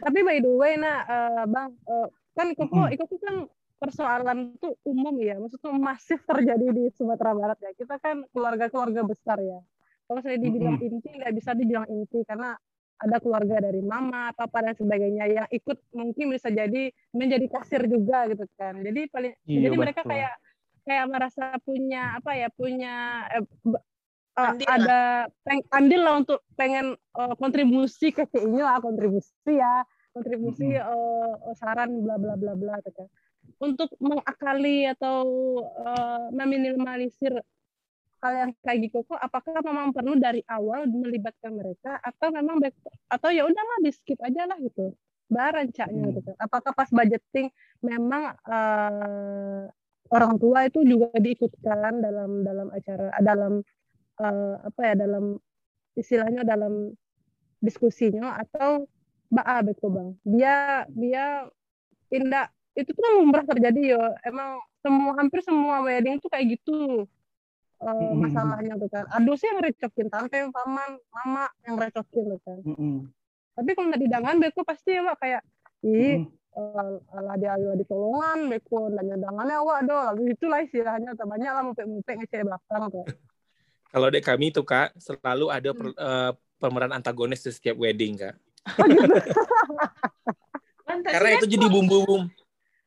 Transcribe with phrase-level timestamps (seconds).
[0.00, 3.36] Tapi by the way, nah, uh, bang, uh, kan Ikuku, Ikuku kan
[3.78, 7.70] persoalan itu umum ya, maksudnya masif terjadi di Sumatera Barat ya.
[7.76, 9.60] Kita kan keluarga-keluarga besar ya.
[10.04, 12.56] Kalau saya dibilang inti, nggak bisa dibilang inti karena
[12.94, 17.82] ada keluarga dari mama atau apa dan sebagainya yang ikut mungkin bisa jadi menjadi kasir
[17.90, 18.80] juga gitu kan.
[18.80, 19.82] Jadi paling iya, jadi betul.
[19.82, 20.34] mereka kayak
[20.84, 22.94] kayak merasa punya apa ya punya
[23.34, 23.44] eh,
[24.38, 30.74] uh, ada peng, andil lah untuk pengen uh, kontribusi ke ini lah kontribusi ya kontribusi
[30.74, 31.50] mm -hmm.
[31.50, 33.06] uh, saran bla bla bla bla gitu.
[33.62, 35.26] untuk mengakali atau
[35.62, 37.34] uh, meminimalisir
[38.24, 42.72] hal yang kayak gitu kok apakah memang perlu dari awal melibatkan mereka atau memang baik,
[43.12, 44.96] atau ya udahlah di skip aja lah gitu
[45.28, 46.14] bahan rancanya hmm.
[46.20, 47.52] gitu apakah pas budgeting
[47.84, 49.68] memang uh,
[50.08, 53.60] orang tua itu juga diikutkan dalam dalam acara dalam
[54.20, 55.38] uh, apa ya dalam
[55.94, 56.90] istilahnya dalam
[57.62, 58.86] diskusinya atau
[59.32, 60.08] baa betul bang?
[60.26, 60.56] Dia
[60.92, 61.24] dia
[62.12, 62.50] indah.
[62.74, 64.02] Itu tuh lumrah terjadi yo.
[64.26, 67.06] Emang semua hampir semua wedding tuh kayak gitu
[67.80, 69.06] uh, masalahnya tuh kan.
[69.14, 72.58] Aduh sih yang recokin tante paman mama yang recokin tuh kan.
[73.54, 75.42] Tapi kalau nggak didangan beko pasti ya kayak
[75.86, 76.26] ih
[76.58, 79.56] uh, ala dia ayo ditolongan beko dan nyadangannya.
[79.62, 83.06] Awak do lalu itulah istilahnya banyak lah mupek mupek ngecek belakang tuh
[83.94, 88.34] kalau di kami tuh kak selalu ada per, uh, pemeran antagonis di setiap wedding kak.
[91.14, 92.26] Karena itu jadi bumbu-bumbu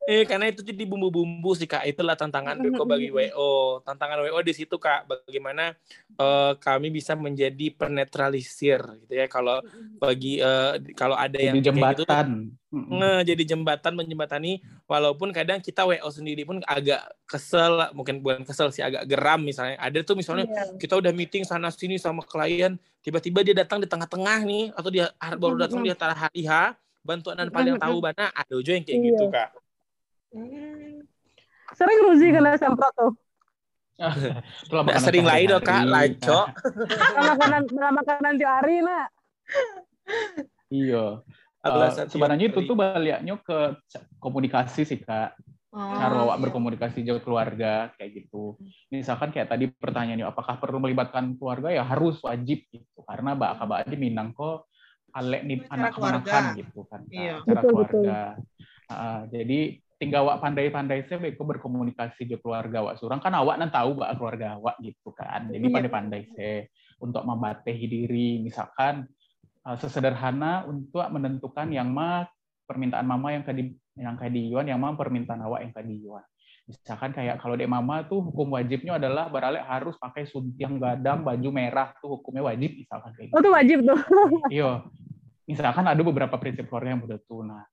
[0.08, 1.84] Eh karena itu jadi bumbu-bumbu sih kak.
[1.84, 3.84] Itulah tantangan Beko bagi WO.
[3.84, 5.04] Tantangan WO di situ kak.
[5.04, 5.76] Bagaimana
[6.16, 9.28] uh, kami bisa menjadi penetralisir gitu ya.
[9.28, 9.60] Kalau
[10.00, 12.56] bagi uh, kalau ada yang jadi jembatan.
[12.56, 14.64] Gitu, nge, jadi jembatan menjembatani.
[14.88, 19.76] Walaupun kadang kita WO sendiri pun agak kesel, mungkin bukan kesel sih, agak geram misalnya.
[19.76, 20.72] Ada tuh misalnya yeah.
[20.80, 25.12] kita udah meeting sana sini sama klien, tiba-tiba dia datang di tengah-tengah nih, atau dia
[25.36, 29.00] baru datang di antara hari H, bantuan dan paling tahu mana ada juga yang kayak
[29.04, 29.67] gitu kak
[30.32, 31.04] Hmm.
[31.76, 33.14] Sering Ruzi kena semprot tuh.
[33.98, 36.42] Nggak sering lain dong kak, lanco.
[37.18, 39.10] makanan makanan di hari nak.
[40.70, 41.26] Iya.
[41.66, 43.76] Uh, sebenarnya itu tuh baliknya ke
[44.22, 45.34] komunikasi sih kak.
[45.68, 46.44] Oh, cara awak iya.
[46.48, 48.56] berkomunikasi jauh keluarga kayak gitu.
[48.88, 51.76] Misalkan kayak tadi pertanyaannya, apakah perlu melibatkan keluarga?
[51.76, 53.00] Ya harus wajib gitu.
[53.04, 54.72] Karena mbak Kak di Minang kok
[55.12, 57.02] alek nih anak keluarga gitu kan.
[57.12, 57.44] Iya.
[57.44, 58.20] Cara betul, keluarga.
[58.40, 58.88] Betul.
[58.88, 59.60] Uh, jadi
[59.98, 64.14] tinggal awak pandai-pandai saya beko berkomunikasi ke keluarga awak surang kan awak nan tahu mbak
[64.18, 65.74] keluarga awak gitu kan jadi iya.
[65.74, 66.70] pandai-pandai saya
[67.02, 69.10] untuk membatehi diri misalkan
[69.66, 72.30] uh, sesederhana untuk menentukan yang mah
[72.70, 76.26] permintaan mama yang kadi yang kadi Yuan yang mah permintaan awak yang kadi Yuan
[76.68, 81.50] misalkan kayak kalau dek mama tuh hukum wajibnya adalah beralek harus pakai suntiang gadang baju
[81.50, 83.36] merah tuh hukumnya wajib misalkan kayak gitu.
[83.36, 84.00] Oh, itu wajib tuh.
[84.52, 84.72] iya.
[85.48, 87.40] Misalkan ada beberapa prinsip keluarga yang begitu.
[87.40, 87.64] Nah,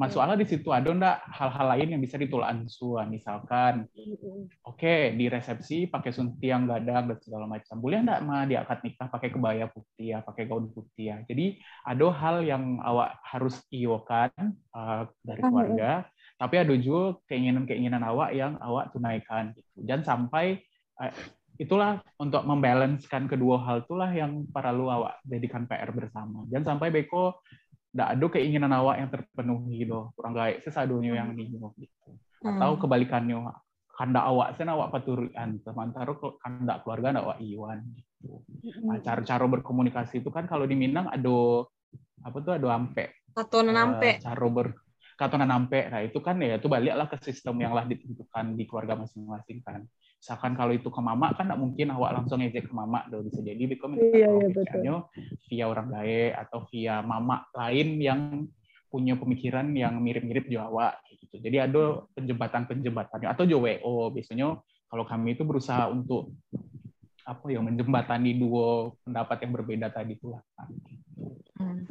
[0.00, 3.84] masalah di situ ada ndak hal-hal lain yang bisa ditolak ansua misalkan
[4.64, 7.76] oke okay, di resepsi pakai suntiang gadang dan segala macam.
[7.76, 11.16] Boleh ndak mah di akad nikah pakai kebaya putih ya pakai gaun putih ya?
[11.28, 14.32] Jadi ada hal yang awak harus iokan
[14.72, 16.08] uh, dari keluarga
[16.40, 19.84] tapi ada juga keinginan-keinginan awak yang awak tunaikan gitu.
[19.84, 20.64] Dan sampai
[20.96, 21.12] uh,
[21.60, 26.48] itulah untuk membalancekan kedua hal itulah yang perlu awak jadikan PR bersama.
[26.48, 27.44] Jangan sampai Beko
[27.90, 32.10] nggak ada keinginan awak yang terpenuhi loh kurang baik sesadunya yang nih gitu.
[32.40, 32.80] Atau hmm.
[32.86, 33.36] kebalikannya
[33.90, 34.56] kanda awak.
[34.56, 38.40] Sen awak paturian sementara kanda keluarga awak iwan gitu.
[38.86, 39.04] Nah, hmm.
[39.04, 41.66] cara cara berkomunikasi itu kan kalau di Minang ada
[42.24, 43.26] apa tuh ada ampe.
[43.34, 44.10] Katonan ampe.
[44.16, 44.68] uh, cara ber
[45.18, 45.80] katonan ampe.
[45.90, 49.84] Nah itu kan ya itu baliklah ke sistem yang lah ditentukan di keluarga masing-masing kan
[50.20, 53.40] misalkan kalau itu ke mama kan tidak mungkin awak langsung ngejek ke mama dong bisa
[53.40, 54.28] jadi Biko minta iya,
[54.76, 54.96] iya,
[55.48, 58.20] via orang lain atau via mama lain yang
[58.92, 61.38] punya pemikiran yang mirip-mirip Jawa gitu.
[61.38, 64.58] Jadi ada penjembatan-penjembatannya atau JWO biasanya
[64.90, 66.34] kalau kami itu berusaha untuk
[67.22, 70.42] apa ya menjembatani dua pendapat yang berbeda tadi itulah.
[71.54, 71.86] Hmm.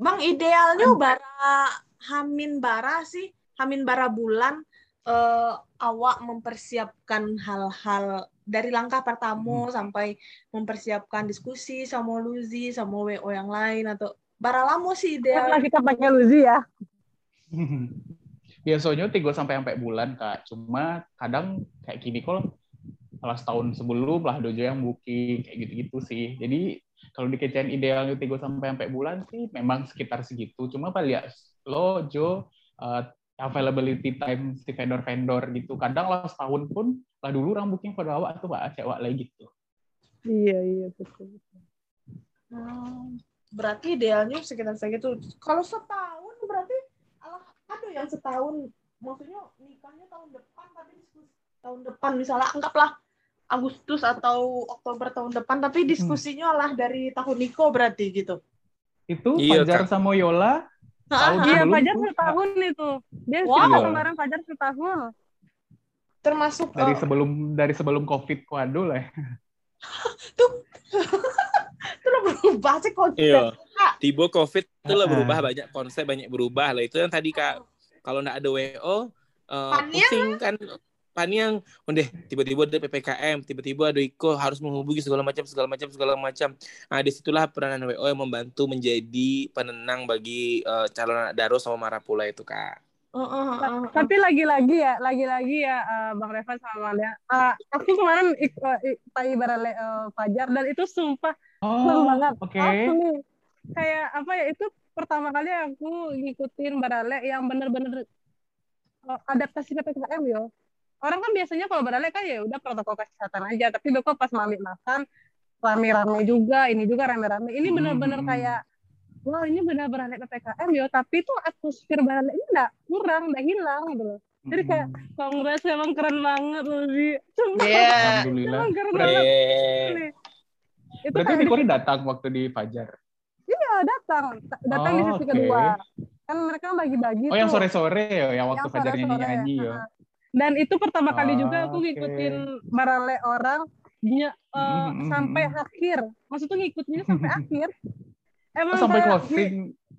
[0.00, 1.68] Bang idealnya bara
[2.08, 3.28] hamin bara sih,
[3.60, 4.64] hamin bara bulan
[5.08, 9.72] uh, awak mempersiapkan hal-hal dari langkah pertama hmm.
[9.72, 10.06] sampai
[10.52, 15.48] mempersiapkan diskusi sama Luzi sama WO yang lain atau bara lama sih ideal.
[15.48, 16.58] Karena kita pakai Luzi ya.
[18.66, 20.48] Biasanya tiga sampai sampai bulan kak.
[20.48, 22.52] Cuma kadang kayak gini kalau
[23.20, 26.24] salah setahun sebelum lah dojo yang booking kayak gitu-gitu sih.
[26.40, 26.80] Jadi
[27.12, 30.68] kalau dikecen idealnya tiga sampai sampai bulan sih memang sekitar segitu.
[30.72, 31.24] Cuma paling
[31.68, 32.48] lo Jo
[32.80, 33.04] uh,
[33.38, 35.74] availability time si vendor-vendor gitu.
[35.74, 39.46] Kadang lah setahun pun lah dulu orang booking pada awak tuh pak cewek lagi gitu.
[40.24, 41.36] Iya iya betul.
[41.36, 41.60] betul.
[42.54, 43.18] Hmm.
[43.54, 45.18] berarti idealnya sekitar segitu.
[45.38, 46.76] Kalau setahun berarti
[47.22, 51.30] alah ada yang setahun maksudnya nikahnya tahun depan tapi diskusi
[51.62, 52.98] tahun depan misalnya anggaplah
[53.46, 58.42] Agustus atau Oktober tahun depan tapi diskusinya lah dari tahun Niko berarti gitu.
[59.04, 59.90] Itu Iya, Fajar Kak.
[59.92, 60.64] sama Yola
[61.06, 62.90] tahun Iya, Fajar setahun itu.
[63.24, 63.56] Dia Wow.
[63.60, 64.98] kita kemarin Fajar setahun.
[66.20, 68.96] Termasuk dari eh, sebelum dari sebelum Covid kuado lah.
[68.98, 69.06] ya.
[70.38, 70.50] tuh
[71.84, 73.20] itu udah berubah sih konsep.
[73.20, 73.52] Iya.
[74.00, 75.10] Tiba COVID itu lah Ah.
[75.10, 77.60] berubah banyak konsep banyak berubah lah itu yang tadi kak
[78.00, 78.96] kalau nggak ada WO
[79.44, 80.54] eh, Paniang pusing kan
[81.14, 86.12] Paniang, udah tiba-tiba ada ppkm, tiba-tiba ada Iko harus menghubungi segala macam segala macam segala
[86.18, 86.48] macam.
[86.90, 91.78] Nah di situlah peranan WO yang membantu menjadi penenang bagi eh, calon anak Daro sama
[91.78, 92.82] Marapula itu kak.
[93.14, 93.80] Eh, eh, eh, eh.
[93.94, 97.14] Tapi lagi-lagi ya, lagi-lagi ya eh, Bang Revan sama Malia.
[97.14, 102.04] Eh, aku kemarin ik, eh, ik, tai barale eh, Fajar dan itu sumpah seneng Oh,
[102.10, 102.34] banget.
[102.42, 102.58] oke.
[102.58, 103.10] Asli.
[103.70, 108.02] Kayak apa ya itu pertama kali aku ngikutin barale yang bener-bener
[109.30, 110.50] adaptasi PPKM yo.
[111.04, 114.56] Orang kan biasanya kalau barale kan ya udah protokol kesehatan aja, tapi kok pas mami
[114.56, 115.04] makan
[115.60, 117.52] rame-rame juga, ini juga rame-rame.
[117.52, 118.28] Ini bener-bener Hmm.
[118.28, 118.60] kayak
[119.24, 123.82] Wah ini benar-benar naik PPKM yo, tapi tuh atmosfer barale ini enggak kurang, enggak hilang
[123.88, 124.18] gitu loh.
[124.44, 125.16] Jadi kayak Mm-mm.
[125.16, 127.08] Kongres emang keren banget loh, Bi.
[127.32, 127.88] Sumpah, Iya.
[128.04, 128.60] Alhamdulillah.
[128.60, 129.24] emang keren banget.
[129.24, 130.10] Nih.
[131.00, 132.88] Itu berarti kayak Nikori datang waktu di Fajar.
[133.48, 134.24] Iya datang,
[134.60, 135.32] datang di Oh, sesi oke.
[135.32, 135.62] kedua.
[136.24, 137.56] Kan mereka bagi-bagi Oh, yang tuh.
[137.56, 139.74] sore-sore ya, yang waktu Yang Fajar sore-sore, nyanyi-nyanyi ya.
[140.34, 142.34] Dan itu pertama kali juga aku ngikutin
[142.66, 143.70] barale orang
[144.00, 145.98] dia eh, Mm, mm, sampai akhir.
[146.26, 147.68] Maksudnya ngikutinnya sampai akhir.
[148.52, 149.54] Emang Oh, sampai kayak- closing.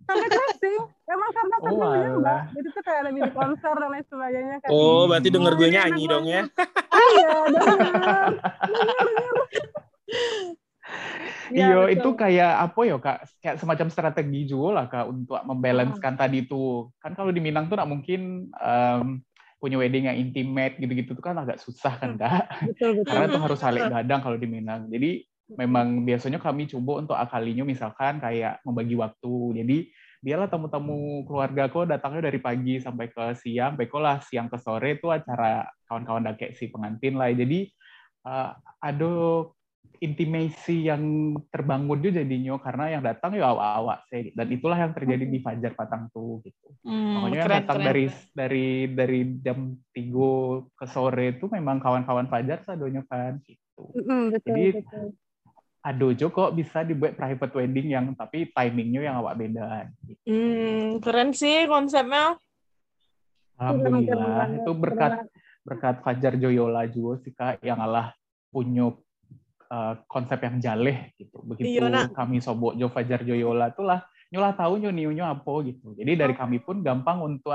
[0.05, 0.75] sampai closing.
[1.05, 2.13] Emang karena kan Oh, alah.
[2.15, 2.41] Mbak.
[2.53, 4.69] Itu tuh kayak ada mini konser dan lain sebagainya kan.
[4.69, 6.41] oh berarti denger gue nyanyi dong ya.
[6.91, 8.31] Iya, dengar.
[11.45, 11.93] Iya, Iya, betul.
[11.95, 13.17] itu kayak apa ya kak?
[13.39, 16.21] Kayak semacam strategi juga lah kak untuk membalancekan Hmm.
[16.21, 16.63] tadi itu.
[16.97, 18.21] Kan kalau di Minang tuh nggak mungkin
[18.51, 19.07] em,
[19.65, 22.45] punya wedding yang intimate gitu-gitu tuh kan agak susah kan kak?
[22.69, 23.09] betul betul.
[23.09, 23.95] Karena tuh harus saling Betul.
[23.97, 24.85] gadang kalau di Minang.
[24.93, 25.25] Jadi
[25.57, 29.33] memang biasanya kami coba untuk akalinya misalkan kayak membagi waktu.
[29.65, 29.77] Jadi
[30.21, 35.09] biarlah tamu-tamu keluarga aku datangnya dari pagi sampai ke siang, baiklah siang ke sore itu
[35.09, 37.33] acara kawan-kawan dakek si pengantin lah.
[37.33, 37.69] Jadi
[38.25, 38.49] eh,
[38.85, 39.13] ada
[40.01, 45.25] intimasi yang terbangun juga jadinya karena yang datang ya awak-awak sih dan itulah yang terjadi
[45.27, 46.67] di Fajar Patang tuh gitu.
[46.83, 48.31] Hmm, Makanya yang keren, datang keren, dari keren.
[48.35, 49.59] dari dari jam
[49.93, 53.83] 3 ke sore itu memang kawan-kawan Fajar sadonya kan gitu.
[53.95, 55.05] Mm-mm, betul, Jadi, betul.
[55.85, 59.85] Adojo kok bisa dibuat private wedding yang tapi timingnya yang awak beda.
[60.01, 60.21] Gitu.
[60.25, 62.33] Hmm, keren sih konsepnya.
[63.55, 65.11] Keren, keren Alhamdulillah banget, itu keren berkat
[65.65, 68.13] berkat Fajar Joyola juga sih kak yang Allah
[68.53, 68.93] punya
[69.69, 71.41] uh, konsep yang jaleh gitu.
[71.45, 72.15] Begitu Iya, nak.
[72.15, 75.93] kami sobok Jo Fajar Joyola itulah nyolah tahu nyo niunya apa gitu.
[75.93, 77.53] Jadi dari kami pun gampang untuk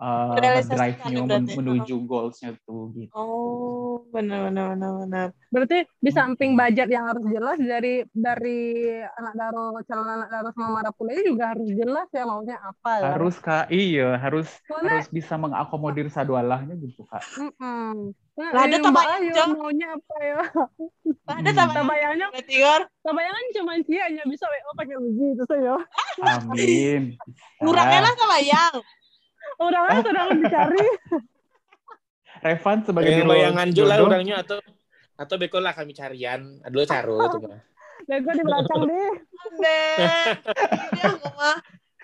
[0.00, 3.12] uh, Realisasikan drive-nya men- menuju goals-nya tuh gitu.
[3.16, 5.26] Oh, benar benar benar benar.
[5.48, 6.16] Berarti di Hmm.
[6.18, 8.58] samping budget yang harus jelas dari dari
[9.16, 13.04] anak daro calon anak daro sama marapule juga harus jelas ya maunya apa ya.
[13.16, 17.24] Harus kak, iya harus Soalnya harus bisa mengakomodir sadualahnya gitu kak.
[17.40, 18.12] mm-mm.
[18.36, 19.42] Nah, Lah, ada tambah aja.
[19.48, 20.40] maunya apa ya?
[21.24, 21.56] Ada Hmm.
[21.56, 22.82] tambah Tabayangnya Gor.
[23.00, 25.74] tabayangan cuma cia hanya bisa WO pakai uji itu saya.
[26.20, 27.16] Amin.
[27.60, 28.60] Kurangnya lah Bisa.
[29.58, 30.86] Kan sudah dicari.
[32.44, 34.58] Revan sebagai Yang biro bayangan jodoh, orangnya atau
[35.16, 36.60] atau beko lah kami carian.
[36.62, 37.60] Aduh caro tuh mah.
[38.22, 39.10] Gue di belakang deh.
[39.58, 40.26] Deh.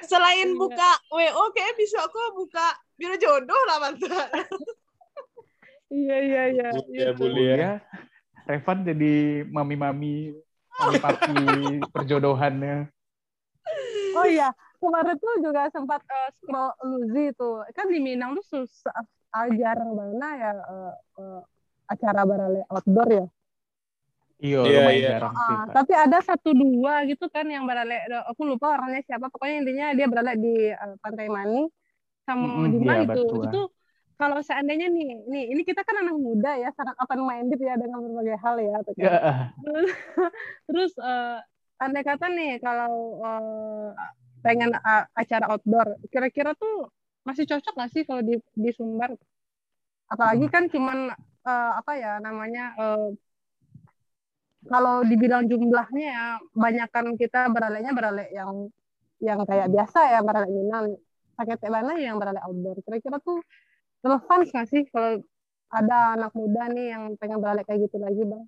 [0.03, 0.59] Selain Iya.
[0.59, 2.67] buka WO, kayak bisa aku buka
[2.99, 4.29] biro jodoh lah mantan.
[5.93, 6.69] Iya iya iya.
[6.91, 7.21] Iya, Gitu.
[7.21, 7.55] boleh ya.
[7.55, 7.73] ya.
[8.43, 9.15] Revan jadi
[9.47, 10.35] mami-mami,
[10.75, 11.39] mami-papi
[11.95, 12.91] perjodohannya.
[14.19, 14.51] Oh iya,
[14.83, 17.63] kemarin tuh juga sempat eh, scroll Luzi tuh.
[17.77, 18.95] Kan di Minang tuh susah
[19.33, 21.41] ah, jarang mana ya eh, eh,
[21.93, 23.27] acara barale outdoor ya.
[24.43, 25.09] Iya, Iya, lumayan iya.
[25.15, 25.55] jarang sih.
[25.55, 25.75] Kak.
[25.79, 27.95] tapi ada satu dua gitu kan yang barale
[28.31, 29.27] aku lupa orangnya siapa.
[29.33, 31.63] Pokoknya intinya dia barale di eh, Pantai Mani
[32.27, 33.23] sama Mm-mm, di mana iya, itu.
[33.47, 33.61] Itu
[34.21, 37.99] kalau seandainya nih, nih ini kita kan anak muda ya, sangat open minded ya dengan
[38.07, 38.77] berbagai hal ya.
[38.87, 39.05] tuh kan.
[39.07, 39.19] Ya,
[39.63, 39.91] Terus,
[40.69, 41.39] terus eh,
[41.83, 42.93] andai kata nih kalau
[43.27, 43.89] eh,
[44.45, 46.75] pengen a- acara outdoor, kira-kira tuh
[47.29, 48.35] masih cocok nggak sih kalau di
[48.65, 49.11] di Sumbar?
[50.13, 50.99] Apalagi kan cuman
[51.49, 53.07] eh, apa ya namanya eh,
[54.71, 58.71] kalau dibilang jumlahnya ya banyakkan kita beralenya beralek yang
[59.23, 60.87] yang kayak biasa ya beralek Minang.
[61.39, 62.77] Pakai mana yang beralek outdoor.
[62.87, 63.39] Kira-kira tuh
[64.05, 65.13] relevan nggak sih kalau
[65.79, 68.45] ada anak muda nih yang pengen beralek kayak gitu lagi bang?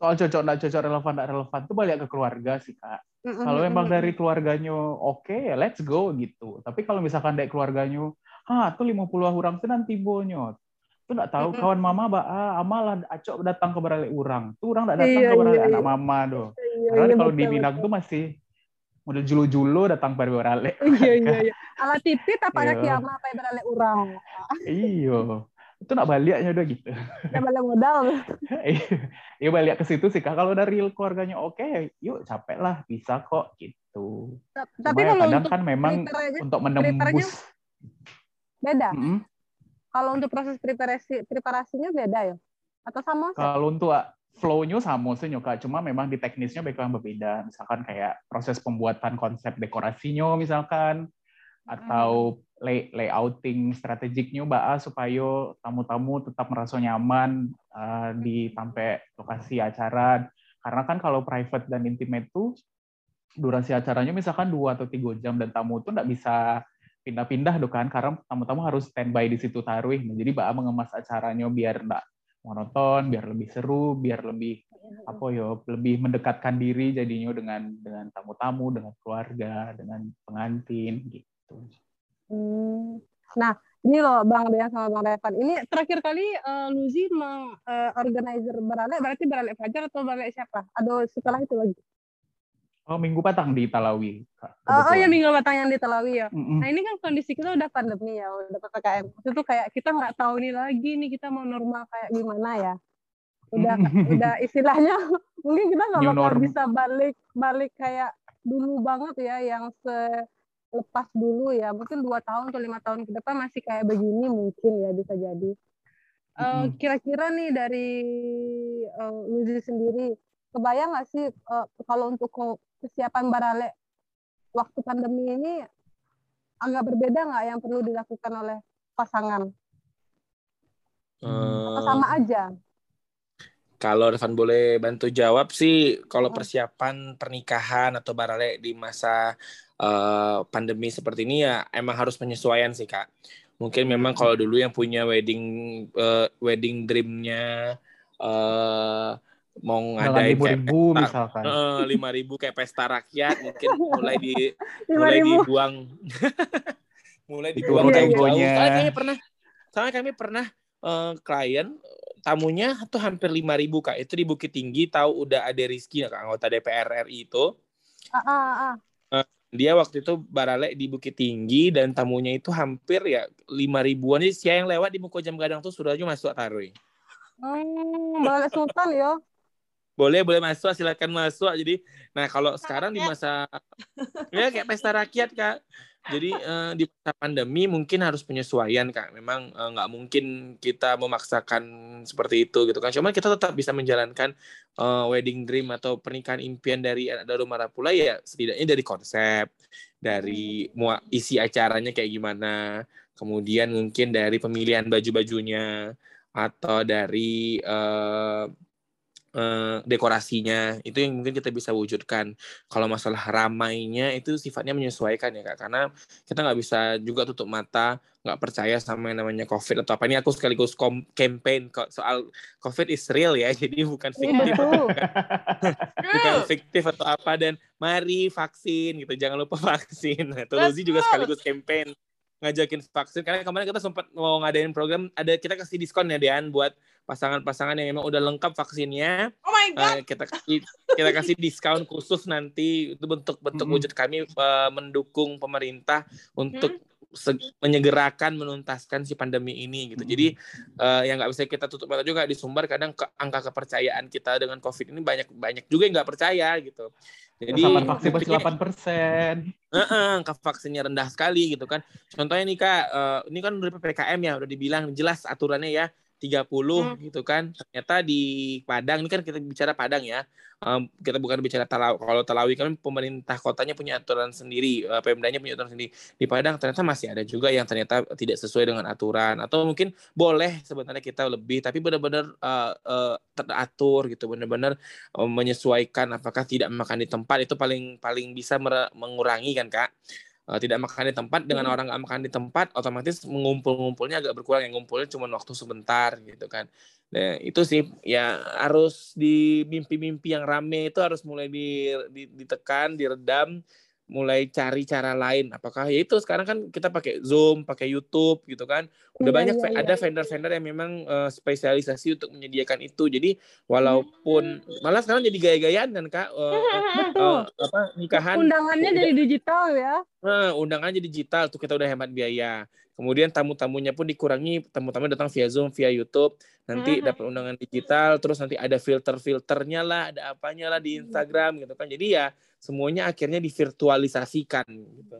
[0.00, 3.04] Soal cocok nggak cocok relevan nggak relevan tuh balik ke keluarga sih kak.
[3.20, 3.44] Mm-hmm.
[3.44, 6.64] kalau memang dari keluarganya oke okay, ya let's go gitu.
[6.64, 8.08] Tapi kalau misalkan dari keluarganya
[8.48, 10.56] ah tuh 50 orang tuh nanti bonyot.
[11.04, 11.60] Tuh nggak tahu mm-hmm.
[11.60, 15.28] kawan mama ba ah, amalah acok datang ke beralik orang tuh orang nggak datang iya,
[15.28, 15.88] ke beralik iya, anak iya.
[15.92, 16.48] mama doh.
[16.56, 18.24] Iya, karena iya, kalau di Minang tuh masih
[19.04, 21.54] model julu-julu datang pada beralik iya iya iya.
[21.80, 23.98] Ala tipit apa ada kiamat apa beralik orang
[24.68, 25.49] iyo
[25.80, 26.90] itu nak baliknya udah gitu.
[27.32, 28.00] Ya balik modal.
[29.40, 30.36] Iya balik ke situ sih kak.
[30.36, 34.36] Kalau dari keluarganya oke, okay, yuk capek lah, bisa kok gitu.
[34.52, 36.04] Tapi kalau kadang kan memang
[36.44, 37.40] untuk menembus
[38.60, 38.92] beda.
[38.92, 39.18] Mm -hmm.
[39.90, 42.36] Kalau untuk proses preparasi preparasinya beda ya?
[42.84, 43.32] Atau sama?
[43.32, 43.96] Kalau untuk
[44.36, 45.64] flow-nya sama sih kak.
[45.64, 47.48] Cuma memang di teknisnya baiklah berbeda.
[47.48, 51.08] Misalkan kayak proses pembuatan konsep dekorasinya misalkan
[51.68, 60.28] atau lay, layouting strategiknya mbak supaya tamu-tamu tetap merasa nyaman uh, di sampai lokasi acara.
[60.60, 62.52] Karena kan kalau private dan intimate tuh
[63.32, 66.60] durasi acaranya misalkan dua atau tiga jam dan tamu tuh nggak bisa
[67.00, 67.88] pindah-pindah tuh kan.
[67.88, 72.04] Karena tamu-tamu harus standby di situ taruh nah, jadi mbak mengemas acaranya biar nggak
[72.40, 74.64] monoton biar lebih seru biar lebih
[75.06, 81.29] apa yo lebih mendekatkan diri jadinya dengan dengan tamu-tamu dengan keluarga dengan pengantin gitu
[82.30, 83.02] Hmm.
[83.36, 85.34] Nah, ini loh Bang Dean sama Bang Revan.
[85.40, 90.66] Ini terakhir kali uh, Luzi meng uh, organizer berarti berale Fajar atau berale siapa?
[90.76, 91.80] Ada setelah itu lagi?
[92.90, 94.26] Oh, minggu patang di Talawi.
[94.66, 96.28] Oh, oh ya minggu patang yang di Talawi ya.
[96.34, 96.58] Mm -hmm.
[96.58, 99.04] Nah ini kan kondisi kita udah pandemi ya, udah ppkm.
[99.30, 102.74] Itu kayak kita nggak tahu nih lagi nih kita mau normal kayak gimana ya.
[103.54, 103.76] Udah
[104.10, 104.94] udah istilahnya
[105.46, 108.10] mungkin kita nggak bakal bisa balik balik kayak
[108.42, 109.96] dulu banget ya yang se
[110.70, 111.74] lepas dulu ya.
[111.74, 115.50] Mungkin dua tahun atau lima tahun ke depan masih kayak begini mungkin ya bisa jadi.
[116.40, 117.88] Uh, kira-kira nih dari
[118.96, 120.16] uh, Luzi sendiri
[120.54, 122.32] kebayang nggak sih uh, kalau untuk
[122.80, 123.76] kesiapan Barale
[124.56, 125.60] waktu pandemi ini
[126.62, 128.58] agak berbeda nggak yang perlu dilakukan oleh
[128.96, 129.52] pasangan?
[131.20, 131.76] Hmm.
[131.76, 132.48] atau sama aja?
[133.80, 139.32] kalau Revan boleh bantu jawab sih, kalau persiapan pernikahan atau barale di masa
[139.80, 143.08] uh, pandemi seperti ini ya emang harus penyesuaian sih kak.
[143.60, 145.44] Mungkin memang kalau dulu yang punya wedding
[145.92, 147.76] uh, wedding dreamnya
[148.16, 149.16] uh,
[149.60, 151.42] mau ngadain lima ribu pesta, misalkan.
[151.84, 154.34] Lima uh, ribu kayak pesta rakyat mungkin mulai di
[154.88, 155.74] mulai dibuang.
[157.30, 158.10] Mulai dibuang jauh.
[158.10, 158.26] jauh.
[158.26, 159.16] Soalnya kami pernah,
[159.70, 160.46] soalnya kami pernah
[160.82, 161.78] uh, klien
[162.26, 164.02] tamunya tuh hampir lima ribu kak.
[164.02, 166.26] Itu di Bukit Tinggi tahu udah ada Rizky kak?
[166.26, 167.54] Anggota DPR RI itu.
[168.10, 168.74] Uh, uh,
[169.14, 169.24] uh.
[169.50, 174.22] Dia waktu itu barale di Bukit Tinggi dan tamunya itu hampir ya lima ribuan.
[174.22, 178.50] Jadi siapa yang lewat di Muko Jam Gadang tuh sudah aja masuk taruh hmm, Balai
[178.52, 179.12] Sultan ya
[180.00, 181.84] boleh boleh masuk silakan masuk jadi
[182.16, 183.44] nah kalau sekarang di masa
[184.32, 185.58] ya kayak pesta rakyat kak.
[186.00, 189.12] Jadi uh, di masa pandemi mungkin harus penyesuaian kak.
[189.12, 191.62] Memang uh, nggak mungkin kita memaksakan
[192.08, 192.88] seperti itu gitu kan.
[192.88, 194.32] Cuma kita tetap bisa menjalankan
[194.80, 199.52] uh, wedding dream atau pernikahan impian dari anak Daru Marapula ya setidaknya dari konsep,
[200.00, 200.72] dari
[201.12, 202.80] isi acaranya kayak gimana,
[203.12, 205.92] kemudian mungkin dari pemilihan baju-bajunya
[206.32, 208.48] atau dari uh,
[209.34, 212.34] uh, dekorasinya itu yang mungkin kita bisa wujudkan.
[212.66, 215.90] Kalau masalah ramainya itu sifatnya menyesuaikan ya kak, karena
[216.26, 220.04] kita nggak bisa juga tutup mata nggak percaya sama yang namanya COVID atau apa.
[220.04, 220.76] Ini aku sekaligus
[221.16, 222.28] campaign kok soal
[222.60, 224.88] COVID is real ya, jadi bukan iya, fiktif, yeah.
[226.14, 230.34] bukan, fiktif atau apa dan mari vaksin gitu, jangan lupa vaksin.
[230.34, 231.94] Nah, Tuluzi juga sekaligus campaign
[232.40, 233.22] ngajakin vaksin.
[233.22, 236.72] Karena kemarin kita sempat mau ngadain program ada kita kasih diskon ya Dian buat
[237.10, 239.34] pasangan-pasangan yang memang udah lengkap vaksinnya.
[239.42, 239.98] Oh my god.
[239.98, 240.62] Uh, kita kasih
[240.94, 243.82] kita kasih diskon khusus nanti itu bentuk bentuk mm -hmm.
[243.82, 246.06] wujud kami uh, mendukung pemerintah
[246.38, 247.58] untuk mm.
[247.58, 250.06] menyegerakan menuntaskan si pandemi ini gitu.
[250.06, 250.38] Jadi
[250.78, 254.38] uh, yang nggak bisa kita tutup mata juga di Sumbar kadang ke, angka kepercayaan kita
[254.38, 256.94] dengan COVID ini banyak banyak juga yang nggak percaya gitu.
[257.42, 259.34] Jadi vaksin masih 8 persen.
[259.74, 261.82] Uh, angka vaksinnya rendah sekali gitu kan.
[262.14, 265.90] Contohnya nih kak, uh, ini kan udah ppkm ya, udah dibilang jelas aturannya ya
[266.20, 266.94] 30 hmm.
[267.08, 267.50] gitu kan.
[267.56, 268.20] Ternyata di
[268.68, 270.22] Padang ini kan kita bicara Padang ya.
[270.60, 271.96] Um, kita bukan bicara Talawi.
[271.96, 275.88] Kalau Talawi kan pemerintah kotanya punya aturan sendiri, uh, Pemdanya punya aturan sendiri.
[276.20, 280.60] Di Padang ternyata masih ada juga yang ternyata tidak sesuai dengan aturan atau mungkin boleh
[280.60, 284.76] sebenarnya kita lebih tapi benar-benar uh, uh, teratur gitu, benar-benar
[285.16, 288.60] uh, menyesuaikan apakah tidak makan di tempat itu paling paling bisa
[288.92, 289.90] mengurangi kan Kak
[290.58, 291.74] tidak makan di tempat dengan hmm.
[291.76, 296.50] orang nggak makan di tempat otomatis mengumpul-ngumpulnya agak berkurang yang ngumpulnya cuma waktu sebentar gitu
[296.50, 296.66] kan
[297.10, 302.94] nah itu sih ya harus di mimpi-mimpi yang rame itu harus mulai di, di, ditekan
[302.94, 303.62] diredam
[304.10, 305.54] mulai cari cara lain.
[305.54, 308.90] Apakah ya itu sekarang kan kita pakai Zoom pakai YouTube gitu kan.
[309.22, 310.00] Udah ya, banyak ya, ada iya.
[310.02, 313.06] vendor-vendor yang memang uh, spesialisasi untuk menyediakan itu.
[313.06, 313.38] Jadi
[313.70, 314.82] walaupun hmm.
[314.82, 316.58] malah sekarang jadi gaya-gayaan kan kak uh,
[317.14, 318.36] uh, apa nikahan.
[318.42, 319.96] Undangannya jadi digital ya?
[320.20, 322.66] Uh, undangan jadi digital tuh kita udah hemat biaya.
[323.00, 326.36] Kemudian tamu-tamunya pun dikurangi tamu-tamu datang via Zoom via YouTube.
[326.68, 327.06] Nanti hmm.
[327.08, 331.88] dapat undangan digital terus nanti ada filter-filternya lah ada apanya lah di Instagram gitu kan.
[331.88, 332.28] Jadi ya
[332.60, 335.16] semuanya akhirnya divirtualisasikan gitu.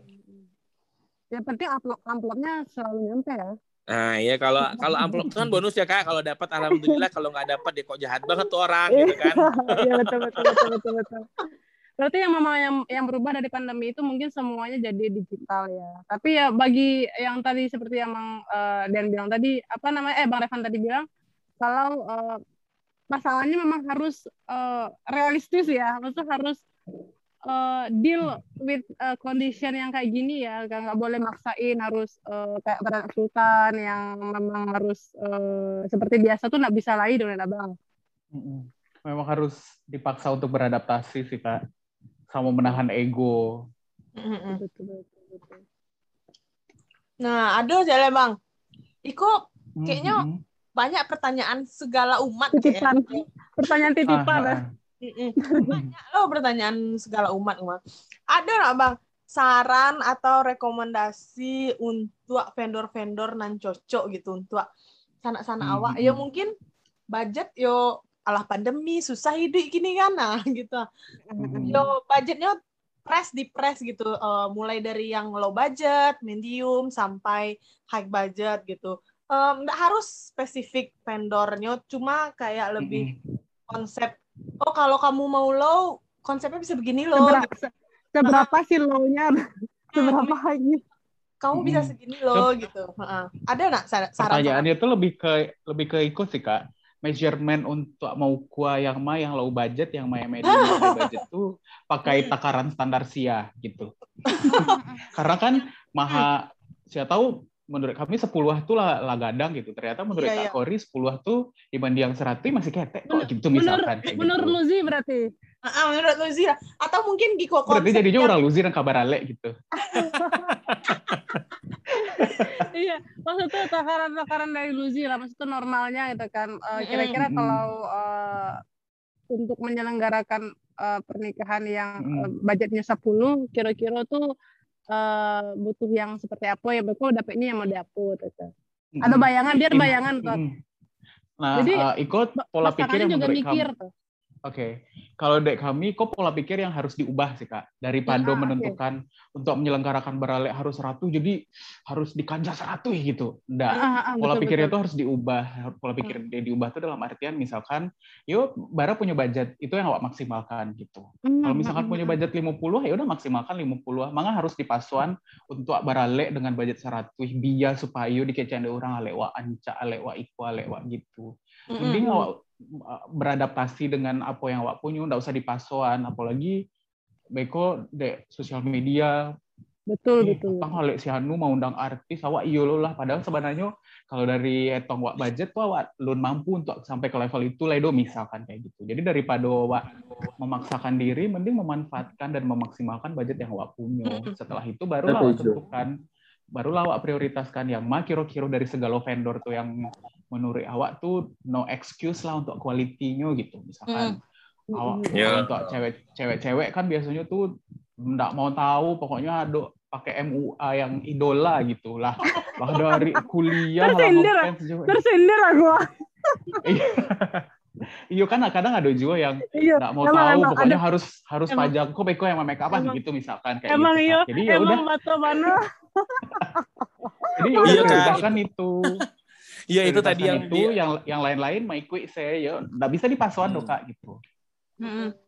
[1.33, 3.51] Ya penting amplop amplopnya selalu nyampe ya.
[3.89, 6.05] Nah ya kalau kalau amplop itu kan bonus ya kak.
[6.05, 9.35] Kalau dapat alhamdulillah, kalau nggak dapat ya kok jahat banget tuh orang gitu kan.
[9.89, 11.23] Iya betul betul betul betul betul.
[11.97, 15.91] Berarti yang memang yang yang berubah dari pandemi itu mungkin semuanya jadi digital ya.
[16.09, 20.29] Tapi ya bagi yang tadi seperti yang Bang uh, Dan bilang tadi apa namanya eh
[20.29, 21.05] Bang Revan tadi bilang
[21.61, 22.41] kalau uh,
[23.11, 26.57] masalahnya memang harus uh, realistis ya, maksudnya harus
[27.47, 32.81] uh, deal with uh, condition yang kayak gini ya nggak boleh maksain harus uh, kayak
[32.85, 37.73] beranak sultan yang memang harus uh, seperti biasa tuh nggak bisa lagi dong abang
[39.01, 39.57] memang harus
[39.89, 41.65] dipaksa untuk beradaptasi sih kak
[42.29, 43.69] sama menahan ego
[44.13, 45.59] betul, betul, betul.
[47.21, 48.33] nah aduh jalan bang
[49.01, 49.49] Iko
[49.81, 50.39] kayaknya mm -hmm.
[50.77, 53.25] banyak pertanyaan segala umat titipan ya.
[53.57, 54.61] pertanyaan titipan ah, ah.
[55.73, 57.81] Banyak loh pertanyaan segala umat umat.
[58.29, 64.61] Ada nggak bang saran atau rekomendasi untuk vendor-vendor nan cocok gitu untuk
[65.25, 65.75] sana-sana hmm.
[65.79, 65.95] awak?
[66.03, 66.53] Ya mungkin
[67.09, 70.83] budget yo alah pandemi susah hidup gini kan nah gitu.
[71.31, 71.65] Hmm.
[71.71, 72.61] Yo budgetnya
[73.01, 77.57] press di press gitu uh, mulai dari yang low budget, medium sampai
[77.89, 79.01] high budget gitu.
[79.31, 83.39] Nggak um, harus spesifik vendornya, cuma kayak lebih hmm.
[83.71, 84.19] konsep
[84.61, 87.25] oh kalau kamu mau low konsepnya bisa begini loh.
[87.25, 87.67] Seberapa, gitu.
[88.13, 89.27] seberapa sih low-nya?
[89.95, 90.77] seberapa lagi
[91.41, 92.93] kamu bisa segini loh gitu.
[93.49, 95.33] Ada nggak saran pertanyaannya itu lebih ke
[95.65, 96.69] lebih ke ikut sih kak.
[97.01, 101.25] Measurement untuk mau kuah yang mah yang low budget yang mah yang medium high budget
[101.33, 101.57] tuh
[101.89, 103.97] pakai takaran standar sia gitu.
[105.17, 105.55] Karena kan
[105.97, 106.53] maha
[106.93, 109.71] saya tahu menurut kami sepuluh tuh lah, lah gadang gitu.
[109.71, 110.53] Ternyata menurut yeah, Kak yeah.
[110.53, 114.03] Kori sepuluh tuh dibanding yang seratus masih ketek kok gitu misalkan.
[114.03, 114.51] Menur, menurut gitu.
[114.51, 115.19] Luzi berarti.
[115.63, 116.59] Uh, menurut Luzi ya.
[116.83, 119.55] Atau mungkin Giko Berarti jadinya orang Luzi dan kabar ale gitu.
[122.75, 126.59] iya, maksudnya takaran-takaran dari Luzi lah, maksudnya normalnya gitu kan.
[126.59, 127.35] Uh, kira-kira mm.
[127.39, 128.59] kalau uh,
[129.31, 132.19] untuk menyelenggarakan uh, pernikahan yang mm.
[132.19, 132.99] uh, budgetnya 10,
[133.55, 134.35] kira-kira tuh
[134.91, 136.83] uh, butuh yang seperti apa ya
[137.15, 138.47] udah ini yang mau diupload gitu.
[138.99, 140.39] Ada bayangan biar bayangan kok.
[141.41, 143.91] Nah, Jadi uh, ikut pola pikir yang juga mikir tuh.
[144.41, 144.73] Oke, okay.
[145.21, 147.77] kalau dek kami, kok pola pikir yang harus diubah sih kak.
[147.77, 149.37] Daripada ya, menentukan okay.
[149.37, 151.45] untuk menyelenggarakan beralek harus satu, jadi
[151.85, 153.45] harus dikanja satu gitu.
[153.45, 155.45] Nggak, ah, ah, pola betul, pikirnya itu harus diubah.
[155.77, 156.41] Pola pikir hmm.
[156.49, 157.93] diubah itu dalam artian misalkan,
[158.25, 161.05] yuk bara punya budget, itu yang awak maksimalkan gitu.
[161.21, 161.45] Hmm.
[161.45, 161.93] Kalau misalkan hmm.
[161.93, 164.17] punya budget 50, ya udah maksimalkan 50.
[164.17, 165.21] Maka harus dipasuan
[165.53, 170.45] untuk beralek dengan budget 100, biar supaya dikecanda orang alek wa anca, alek wa ikwa,
[170.49, 171.37] alek wa gitu.
[171.69, 172.17] Mending hmm.
[172.17, 172.41] awak
[173.11, 176.69] beradaptasi dengan apa yang awak punya, nggak usah dipasoan, apalagi
[177.31, 179.33] beko de sosial media.
[179.89, 180.61] Betul, eh, betul.
[180.61, 182.93] Tang halek si Hanu mau undang artis, awak iyo lah.
[182.95, 183.75] Padahal sebenarnya
[184.07, 187.91] kalau dari etong wak budget tuh awak belum mampu untuk sampai ke level itu ledo
[187.91, 188.87] misalkan kayak gitu.
[188.87, 189.89] Jadi daripada awak
[190.37, 194.21] memaksakan diri, mending memanfaatkan dan memaksimalkan budget yang awak punya.
[194.37, 195.99] Setelah itu baru awak tentukan
[196.51, 199.71] barulah awak prioritaskan yang mah kira-kira dari segala vendor tuh yang
[200.31, 203.61] menurut awak tuh no excuse lah untuk kualitinya gitu.
[203.67, 204.23] Misalkan
[204.71, 204.75] mm.
[204.79, 205.43] awak yeah.
[205.43, 205.67] untuk
[206.15, 207.59] cewek-cewek kan biasanya tuh
[208.01, 212.15] nggak mau tahu pokoknya ada pakai MUA yang idola gitu lah
[212.63, 214.37] lah dari kuliah tersindir
[214.87, 215.67] tersindir aku
[216.65, 216.87] iya.
[218.15, 220.85] iya kan kadang ada juga yang iya, nggak mau emang, tahu emang, pokoknya ada.
[220.85, 221.87] harus harus emang, pajak.
[221.97, 224.19] Kok beko yang make apa gitu misalkan kayak emang gitu, iya.
[224.29, 224.79] Jadi ya udah.
[225.17, 225.55] mana?
[227.41, 228.17] Jadi ya iya kan?
[228.21, 228.71] kan itu
[229.71, 233.55] iya itu tadi yang itu yang yang lain-lain mau ikut saya ya nggak bisa dipasuan
[233.55, 233.63] hmm.
[233.63, 234.19] kak gitu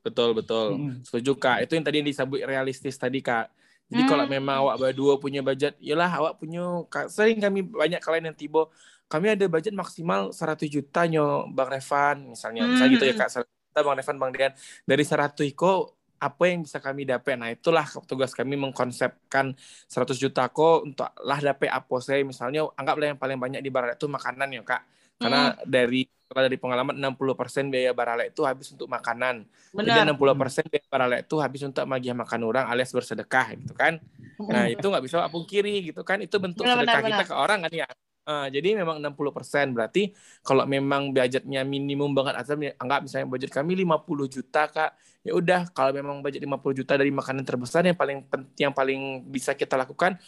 [0.02, 1.06] betul betul hmm.
[1.06, 3.46] setuju kak itu yang tadi yang disebut realistis tadi kak
[3.92, 4.10] jadi hmm.
[4.10, 6.64] kalau memang awak berdua punya budget, yalah awak punya
[7.12, 8.64] sering kami banyak kalian yang tiba
[9.12, 12.64] kami ada budget maksimal 100 juta nyo Bang Revan misalnya.
[12.64, 12.72] Hmm.
[12.72, 14.52] Misalnya gitu ya Kak, 100 juta Bang Revan Bang Dian.
[14.88, 19.58] Dari 100 iko apa yang bisa kami dapat nah itulah tugas kami mengkonsepkan
[19.90, 23.98] 100 juta kok untuk lah dapat apa saya misalnya anggaplah yang paling banyak di barat
[23.98, 24.86] itu makanan ya kak
[25.18, 25.66] karena hmm.
[25.66, 29.44] dari dari pengalaman 60% biaya barale itu habis untuk makanan.
[29.76, 30.08] Benar.
[30.08, 34.00] Jadi 60% biaya barale itu habis untuk magiah makan orang alias bersedekah gitu kan.
[34.40, 36.24] Nah, itu nggak bisa kiri gitu kan.
[36.24, 37.28] Itu bentuk benar, sedekah benar, kita benar.
[37.28, 37.86] ke orang kan ya.
[38.22, 40.14] Uh, jadi memang 60% berarti
[40.46, 44.90] kalau memang budgetnya minimum banget atau anggap misalnya budget kami 50 juta Kak.
[45.26, 48.22] Ya udah kalau memang budget 50 juta dari makanan terbesar yang paling
[48.58, 50.18] yang paling bisa kita lakukan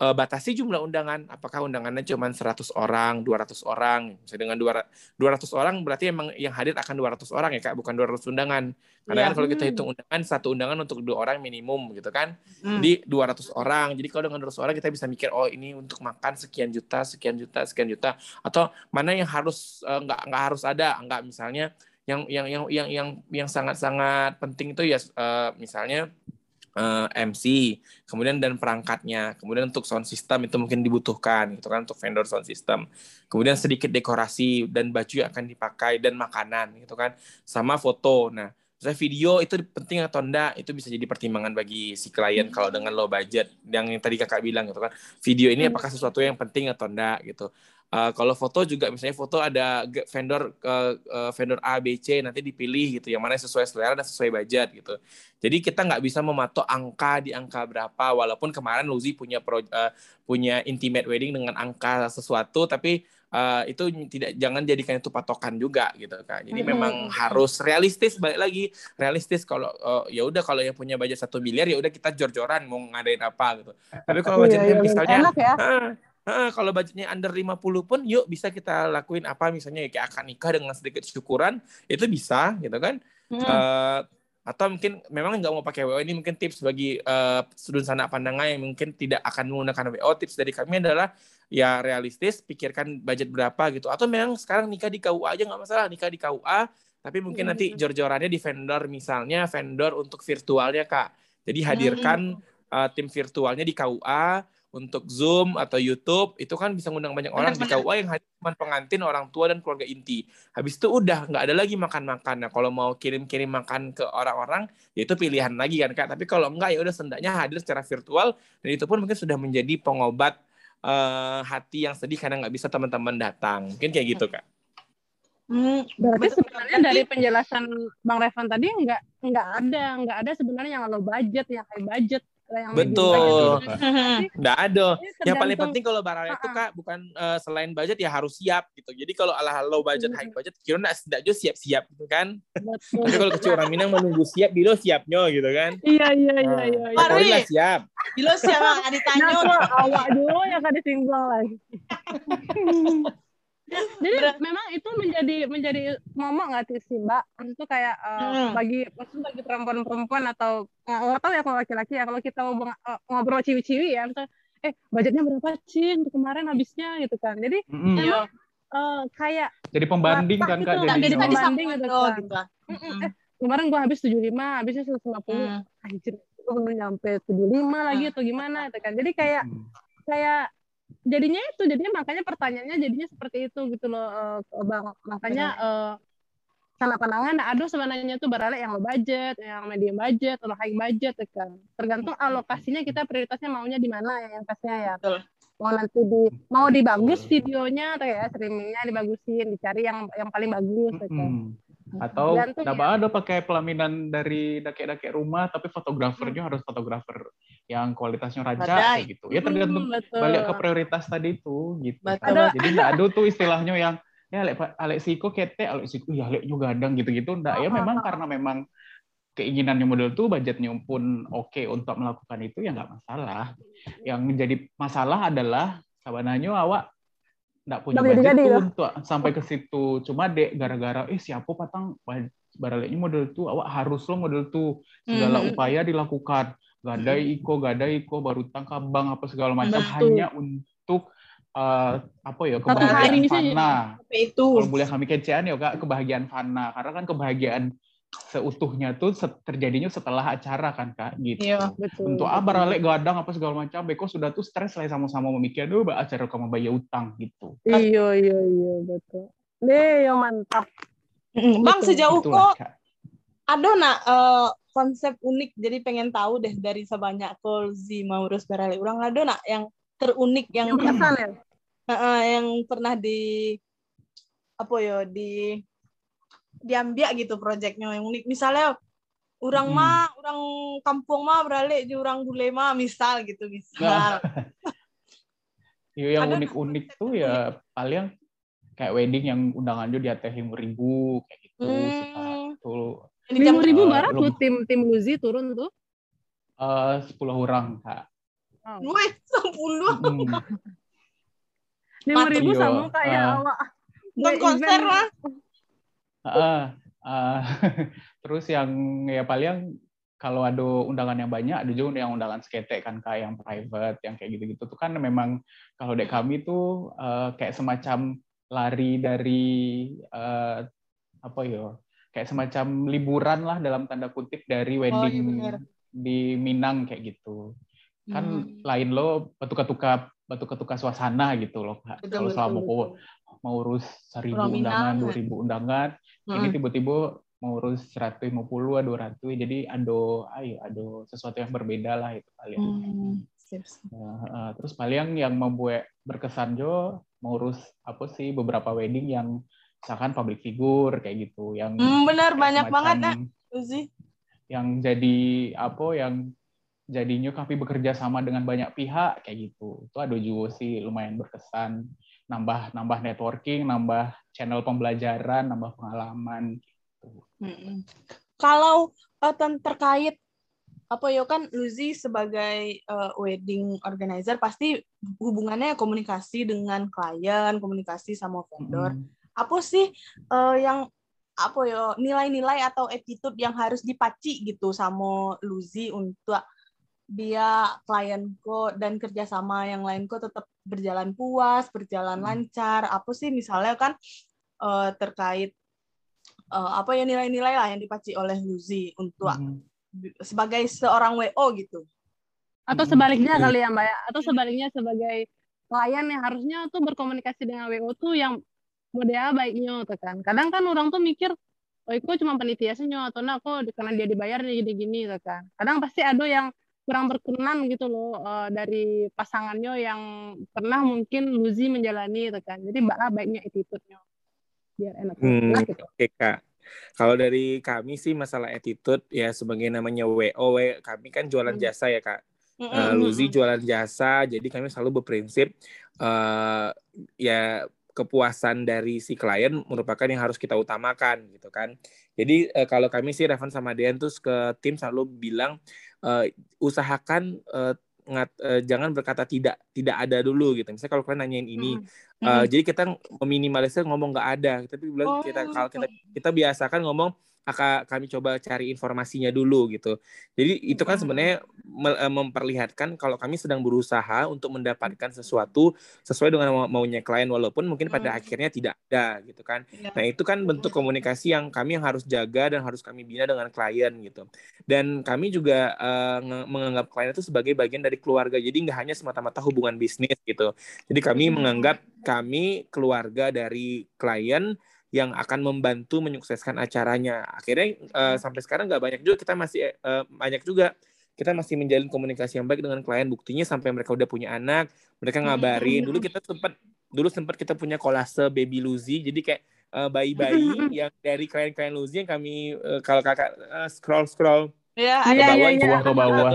[0.00, 1.28] uh, batasi jumlah undangan.
[1.28, 4.16] Apakah undangannya cuma 100 orang, 200 orang?
[4.24, 8.32] Misalnya dengan 200 orang berarti emang yang hadir akan 200 orang ya Kak, bukan 200
[8.32, 8.64] undangan.
[9.04, 9.26] Karena ya.
[9.28, 12.34] kan kalau kita hitung undangan, satu undangan untuk dua orang minimum gitu kan.
[12.64, 12.80] Hmm.
[12.80, 13.86] Jadi 200 orang.
[13.94, 17.36] Jadi kalau dengan 200 orang kita bisa mikir, oh ini untuk makan sekian juta, sekian
[17.36, 18.16] juta, sekian juta.
[18.40, 21.76] Atau mana yang harus uh, nggak nggak harus ada, nggak misalnya
[22.08, 26.10] yang yang yang yang yang yang sangat-sangat penting itu ya uh, misalnya
[26.76, 27.44] uh, eh, MC,
[28.06, 32.46] kemudian dan perangkatnya, kemudian untuk sound system itu mungkin dibutuhkan gitu kan untuk vendor sound
[32.46, 32.86] system.
[33.26, 38.30] Kemudian sedikit dekorasi dan baju yang akan dipakai dan makanan gitu kan, sama foto.
[38.30, 42.72] Nah, saya video itu penting atau enggak itu bisa jadi pertimbangan bagi si klien kalau
[42.72, 43.52] dengan low budget.
[43.68, 47.20] Yang, yang tadi kakak bilang gitu kan video ini apakah sesuatu yang penting atau enggak
[47.28, 47.52] gitu
[47.90, 52.38] Uh, kalau foto juga misalnya foto ada vendor uh, uh, vendor A B C nanti
[52.38, 54.94] dipilih gitu yang mana sesuai selera dan sesuai budget gitu.
[55.42, 59.90] Jadi kita nggak bisa mematok angka di angka berapa walaupun kemarin Luzi punya pro, uh,
[60.22, 63.02] punya intimate wedding dengan angka sesuatu tapi
[63.34, 66.46] uh, itu tidak jangan jadikan itu patokan juga gitu kan.
[66.46, 66.70] Jadi hmm.
[66.70, 71.42] memang harus realistis balik lagi realistis kalau uh, ya udah kalau yang punya budget satu
[71.42, 73.74] miliar ya udah kita jor-joran mau ngadain apa gitu.
[73.90, 75.54] Tapi kalau budgetnya iya, iya, misalnya enak ya.
[75.58, 75.88] Uh,
[76.20, 77.56] Uh, kalau budgetnya under 50
[77.88, 82.04] pun yuk bisa kita lakuin apa misalnya ya, kayak akan nikah dengan sedikit syukuran itu
[82.04, 83.00] bisa gitu kan
[83.32, 83.40] hmm.
[83.40, 84.04] uh,
[84.40, 88.52] atau mungkin memang nggak mau pakai WO ini mungkin tips bagi uh, sudut sana pandangan
[88.52, 91.12] yang mungkin tidak akan menggunakan WO tips dari kami adalah
[91.52, 95.84] ya realistis pikirkan budget berapa gitu atau memang sekarang nikah di KUA aja nggak masalah
[95.88, 96.60] nikah di KUA
[97.00, 97.50] tapi mungkin hmm.
[97.52, 102.72] nanti jor-jorannya di vendor misalnya vendor untuk virtualnya kak jadi hadirkan hmm.
[102.72, 104.24] uh, tim virtualnya di KUA
[104.70, 108.54] untuk Zoom atau YouTube itu kan bisa ngundang banyak orang di KUA yang hanya cuma
[108.54, 110.30] pengantin orang tua dan keluarga inti.
[110.54, 112.46] Habis itu udah nggak ada lagi makan-makan.
[112.46, 116.06] Nah kalau mau kirim-kirim makan ke orang-orang ya itu pilihan lagi kan kak.
[116.14, 119.74] Tapi kalau enggak ya udah sendaknya hadir secara virtual dan itu pun mungkin sudah menjadi
[119.82, 120.38] pengobat
[120.86, 123.74] uh, hati yang sedih karena nggak bisa teman-teman datang.
[123.74, 124.46] Mungkin kayak gitu kak.
[125.50, 127.66] Hmm, berarti sebenarnya dari penjelasan
[128.06, 132.22] Bang Revan tadi nggak nggak ada nggak ada sebenarnya yang low budget yang high budget
[132.50, 133.62] yang Betul.
[134.40, 134.88] Nggak ada.
[135.22, 138.90] Yang paling penting kalau barang itu kak bukan uh, selain budget ya harus siap gitu.
[138.90, 142.38] Jadi kalau ala low budget, high budget, kira nggak tidak juga siap-siap gitu kan.
[142.90, 145.78] Tapi kalau kecil orang Minang menunggu siap, bilo siapnya gitu kan.
[145.86, 146.86] Iya iya iya iya.
[146.90, 147.30] iya.
[147.30, 147.80] Lah siap.
[148.18, 149.24] Bilo siap nggak ditanya.
[149.30, 151.56] Nah, awak dulu yang kan disinggung lagi.
[154.02, 155.80] jadi Ber memang itu menjadi menjadi
[156.18, 157.22] ngomong nggak sih mbak?
[157.46, 158.50] Itu kayak uh, hmm.
[158.52, 162.98] bagi maksud bagi perempuan-perempuan atau nggak tahu ya kalau laki-laki ya kalau kita mau uh,
[163.06, 164.30] ngobrol ciwi-ciwi ya misalnya,
[164.66, 166.98] eh budgetnya berapa sih untuk kemarin habisnya?
[166.98, 167.38] Gitu kan.
[167.38, 168.26] Jadi mm memang
[168.74, 172.12] uh, kayak jadi pembanding kan kak jadi, jadi pembanding gitu kan.
[172.18, 172.34] gitu.
[172.70, 175.46] Mm eh kemarin gua habis tujuh lima habisnya seratus lima puluh.
[175.46, 175.86] Hmm.
[175.86, 178.92] anjir itu belum nyampe tujuh lima lagi atau gimana gitu kan.
[178.98, 179.64] Jadi kayak hmm.
[180.04, 180.52] kayak
[181.04, 184.84] jadinya itu jadinya makanya pertanyaannya jadinya seperti itu gitu loh uh, bang.
[185.06, 185.92] Makanya uh,
[186.80, 191.14] salah pandangan aduh sebenarnya tuh beralih yang low budget yang medium budget atau high budget
[191.16, 191.50] ya kan.
[191.76, 194.94] Tergantung alokasinya kita prioritasnya maunya di mana ya yang pastinya ya.
[194.98, 195.20] Betul.
[195.60, 200.96] mau nanti di mau dibagus videonya atau ya streamingnya dibagusin dicari yang yang paling bagus
[201.04, 201.52] ya kan
[201.98, 202.94] atau tidak ya.
[203.00, 207.34] ada pakai pelaminan dari dake-dake rumah tapi fotografernya harus fotografer
[207.66, 209.26] yang kualitasnya raja kayak gitu.
[209.34, 212.02] Ya tergantung hmm, balik ke prioritas tadi itu gitu.
[212.06, 213.94] Ada, jadi nggak ada tuh istilahnya yang
[214.30, 217.34] ya Alek Aleksiko kete Aleksiko ya Alek juga gadang gitu-gitu.
[217.34, 218.56] Enggak ya memang karena memang
[219.34, 223.58] keinginannya model tuh budgetnya pun oke okay untuk melakukan itu ya nggak masalah.
[224.06, 225.66] Yang menjadi masalah adalah
[226.02, 226.90] sabananya awak
[227.70, 229.84] nggak punya budget jadi, tuh untuk sampai ke situ.
[230.02, 231.94] Cuma dek gara-gara eh siapa patang?
[232.58, 234.82] Baraleknya model tuh awak harus lo model tuh.
[235.06, 235.54] Segala hmm.
[235.54, 236.58] upaya dilakukan.
[236.82, 237.34] Gadai hmm.
[237.38, 239.78] iko gadai iko baru tangkap bank apa segala macam.
[239.78, 239.94] Betul.
[240.02, 241.14] hanya untuk
[241.54, 243.72] uh, apa ya kebahagiaan fana.
[244.10, 244.46] itu.
[244.58, 246.74] Kalau boleh kami kecean ya kak kebahagiaan fana.
[246.74, 247.64] Karena kan kebahagiaan
[248.10, 249.14] seutuhnya tuh
[249.46, 251.46] terjadinya setelah acara kan kak gitu.
[251.46, 252.14] Iya, betul.
[252.14, 255.94] Untuk apa rale gadang apa segala macam, beko sudah tuh stres lah sama-sama memikir dulu
[255.94, 257.54] acara kamu bayar utang gitu.
[257.62, 259.30] Iya iya iya betul.
[259.62, 260.66] Nih yang mantap.
[261.38, 262.58] Bang sejauh kok
[263.50, 269.02] ada nak uh, konsep unik jadi pengen tahu deh dari sebanyak Kolzi Maurus Berale orang
[269.02, 269.66] ada nak yang
[269.98, 271.30] terunik yang, yang ya
[271.90, 273.54] uh, yang pernah di
[274.54, 275.58] apa ya di
[276.60, 278.28] diambil gitu proyeknya yang unik.
[278.28, 278.76] Misalnya
[279.40, 279.76] orang hmm.
[279.76, 280.38] mah orang
[280.84, 284.20] kampung mah beralih di orang bule mah misal gitu misal.
[285.98, 288.14] Iya yang unik-unik tuh ya paling
[288.78, 292.62] kayak wedding yang undangannya di atas lima ribu kayak gitu hmm.
[292.62, 295.68] tuh lima ribu uh, barat tuh tim tim Luzi turun tuh?
[296.56, 298.06] Uh, sepuluh orang kak.
[298.80, 299.92] Wih, sepuluh.
[302.08, 303.58] Lima ribu sama kayak uh, awak.
[304.16, 305.06] Nonton konser lah.
[306.24, 306.72] Uh,
[307.04, 307.40] uh,
[308.22, 308.68] terus yang
[309.08, 309.80] ya paling
[310.20, 314.14] kalau ada undangan yang banyak, ada juga yang undangan skete kan kayak yang private, yang
[314.20, 314.68] kayak gitu-gitu.
[314.68, 315.40] Tuh kan memang
[315.80, 318.20] kalau dek kami tuh uh, kayak semacam
[318.52, 319.48] lari dari
[320.12, 320.60] uh,
[321.24, 321.72] apa ya,
[322.12, 325.56] kayak semacam liburan lah dalam tanda kutip dari wedding oh, iya
[325.90, 327.56] di Minang kayak gitu.
[328.12, 328.60] Kan hmm.
[328.60, 332.62] lain lo batu ketuka batu ketuka suasana gitu loh Kalau selama
[333.40, 335.88] mau urus seribu undangan, dua ribu undangan,
[336.28, 336.36] hmm.
[336.36, 339.16] ini tiba-tiba mau urus 150 atau 200
[339.48, 343.14] jadi ado ayo ado sesuatu yang berbeda lah itu kalian hmm.
[343.90, 349.42] Nah, terus paling yang membuat berkesan Jo mau urus apa sih beberapa wedding yang
[349.82, 351.58] misalkan public figure kayak gitu.
[351.58, 352.96] Yang hmm, benar banyak banget
[353.50, 353.84] ya sih?
[354.46, 355.18] Yang jadi
[355.58, 356.14] apa yang
[356.90, 359.90] jadinya kami bekerja sama dengan banyak pihak kayak gitu.
[359.90, 361.90] Itu ada juga sih lumayan berkesan
[362.30, 366.62] nambah nambah networking nambah channel pembelajaran nambah pengalaman
[367.40, 367.82] Hmm.
[368.36, 368.92] Kalau
[369.24, 370.20] uh, terkait
[370.90, 374.74] apa ya kan Luzi sebagai uh, wedding organizer pasti
[375.22, 378.98] hubungannya komunikasi dengan klien, komunikasi sama vendor.
[378.98, 379.06] Hmm.
[379.38, 379.88] Apa sih
[380.28, 380.90] uh, yang
[381.40, 386.42] apa ya nilai-nilai atau attitude yang harus dipaci gitu sama Luzi untuk
[387.10, 392.26] dia klienku dan kerjasama yang lainku tetap berjalan puas, berjalan hmm.
[392.26, 392.86] lancar.
[392.88, 393.96] Apa sih misalnya kan
[394.60, 395.56] uh, terkait
[396.52, 400.20] uh, apa ya nilai-nilai lah yang dipaci oleh Luzi untuk hmm.
[400.20, 401.80] sebagai seorang WO gitu.
[402.68, 403.42] Atau sebaliknya hmm.
[403.42, 405.26] kali ya Mbak ya, atau sebaliknya sebagai
[405.70, 408.42] klien yang harusnya tuh berkomunikasi dengan WO tuh yang
[408.90, 410.18] model baiknya tuh kan.
[410.22, 411.30] Kadang kan orang tuh mikir
[411.88, 415.46] oh itu cuma penelitiannya atau nah kok karena dia dibayar gini gini tuh kan.
[415.58, 416.46] Kadang pasti ada yang
[416.90, 420.00] kurang berkenan gitu loh uh, dari pasangannya yang
[420.50, 422.58] pernah mungkin Luzi menjalani itu kan.
[422.58, 424.02] Jadi mbak baiknya attitude-nya
[424.74, 425.16] biar enak.
[425.22, 425.86] Hmm, gitu.
[425.86, 426.42] Oke kak.
[426.98, 431.62] Kalau dari kami sih masalah attitude ya sebagai namanya WO, kami kan jualan hmm.
[431.62, 432.26] jasa ya kak.
[432.60, 435.48] Uh, Luzi jualan jasa, jadi kami selalu berprinsip
[435.96, 436.68] uh,
[437.16, 437.64] ya
[437.96, 441.72] kepuasan dari si klien merupakan yang harus kita utamakan gitu kan.
[442.20, 445.56] Jadi uh, kalau kami sih Revan sama Dean tuh ke tim selalu bilang
[446.04, 446.24] uh,
[446.60, 447.74] usahakan uh,
[448.10, 450.68] ngat, uh, jangan berkata tidak tidak ada dulu gitu.
[450.74, 452.24] Misalnya kalau kalian nanyain ini, hmm.
[452.26, 452.46] uh, hmm.
[452.50, 452.82] jadi kita
[453.22, 455.24] meminimalisir ngomong nggak ada, tapi bilang oh.
[455.24, 455.86] kita kalau kita
[456.16, 457.10] kita biasakan ngomong
[457.48, 459.96] akan kami coba cari informasinya dulu gitu.
[460.36, 461.40] Jadi itu kan sebenarnya
[461.96, 465.72] eh, memperlihatkan kalau kami sedang berusaha untuk mendapatkan sesuatu
[466.04, 468.18] sesuai dengan maunya klien walaupun mungkin pada hmm.
[468.20, 469.64] akhirnya tidak ada gitu kan.
[469.72, 469.90] Ya.
[469.90, 473.48] Nah, itu kan bentuk komunikasi yang kami yang harus jaga dan harus kami bina dengan
[473.48, 474.28] klien gitu.
[474.68, 478.36] Dan kami juga uh, menganggap klien itu sebagai bagian dari keluarga.
[478.36, 480.52] Jadi nggak hanya semata-mata hubungan bisnis gitu.
[480.86, 484.56] Jadi kami menganggap kami keluarga dari klien
[484.90, 487.22] yang akan membantu menyukseskan acaranya.
[487.30, 490.74] Akhirnya uh, sampai sekarang nggak banyak juga kita masih uh, banyak juga
[491.14, 493.06] kita masih menjalin komunikasi yang baik dengan klien.
[493.06, 495.86] Buktinya sampai mereka udah punya anak, mereka ngabarin.
[495.86, 496.58] Dulu kita sempat
[496.90, 502.02] dulu sempat kita punya kolase baby Luzi, jadi kayak uh, bayi-bayi yang dari klien-klien Luzi
[502.02, 506.30] yang kami uh, kalau kakak uh, scroll scroll ya, ke bawah, ya, ya, ke bawah.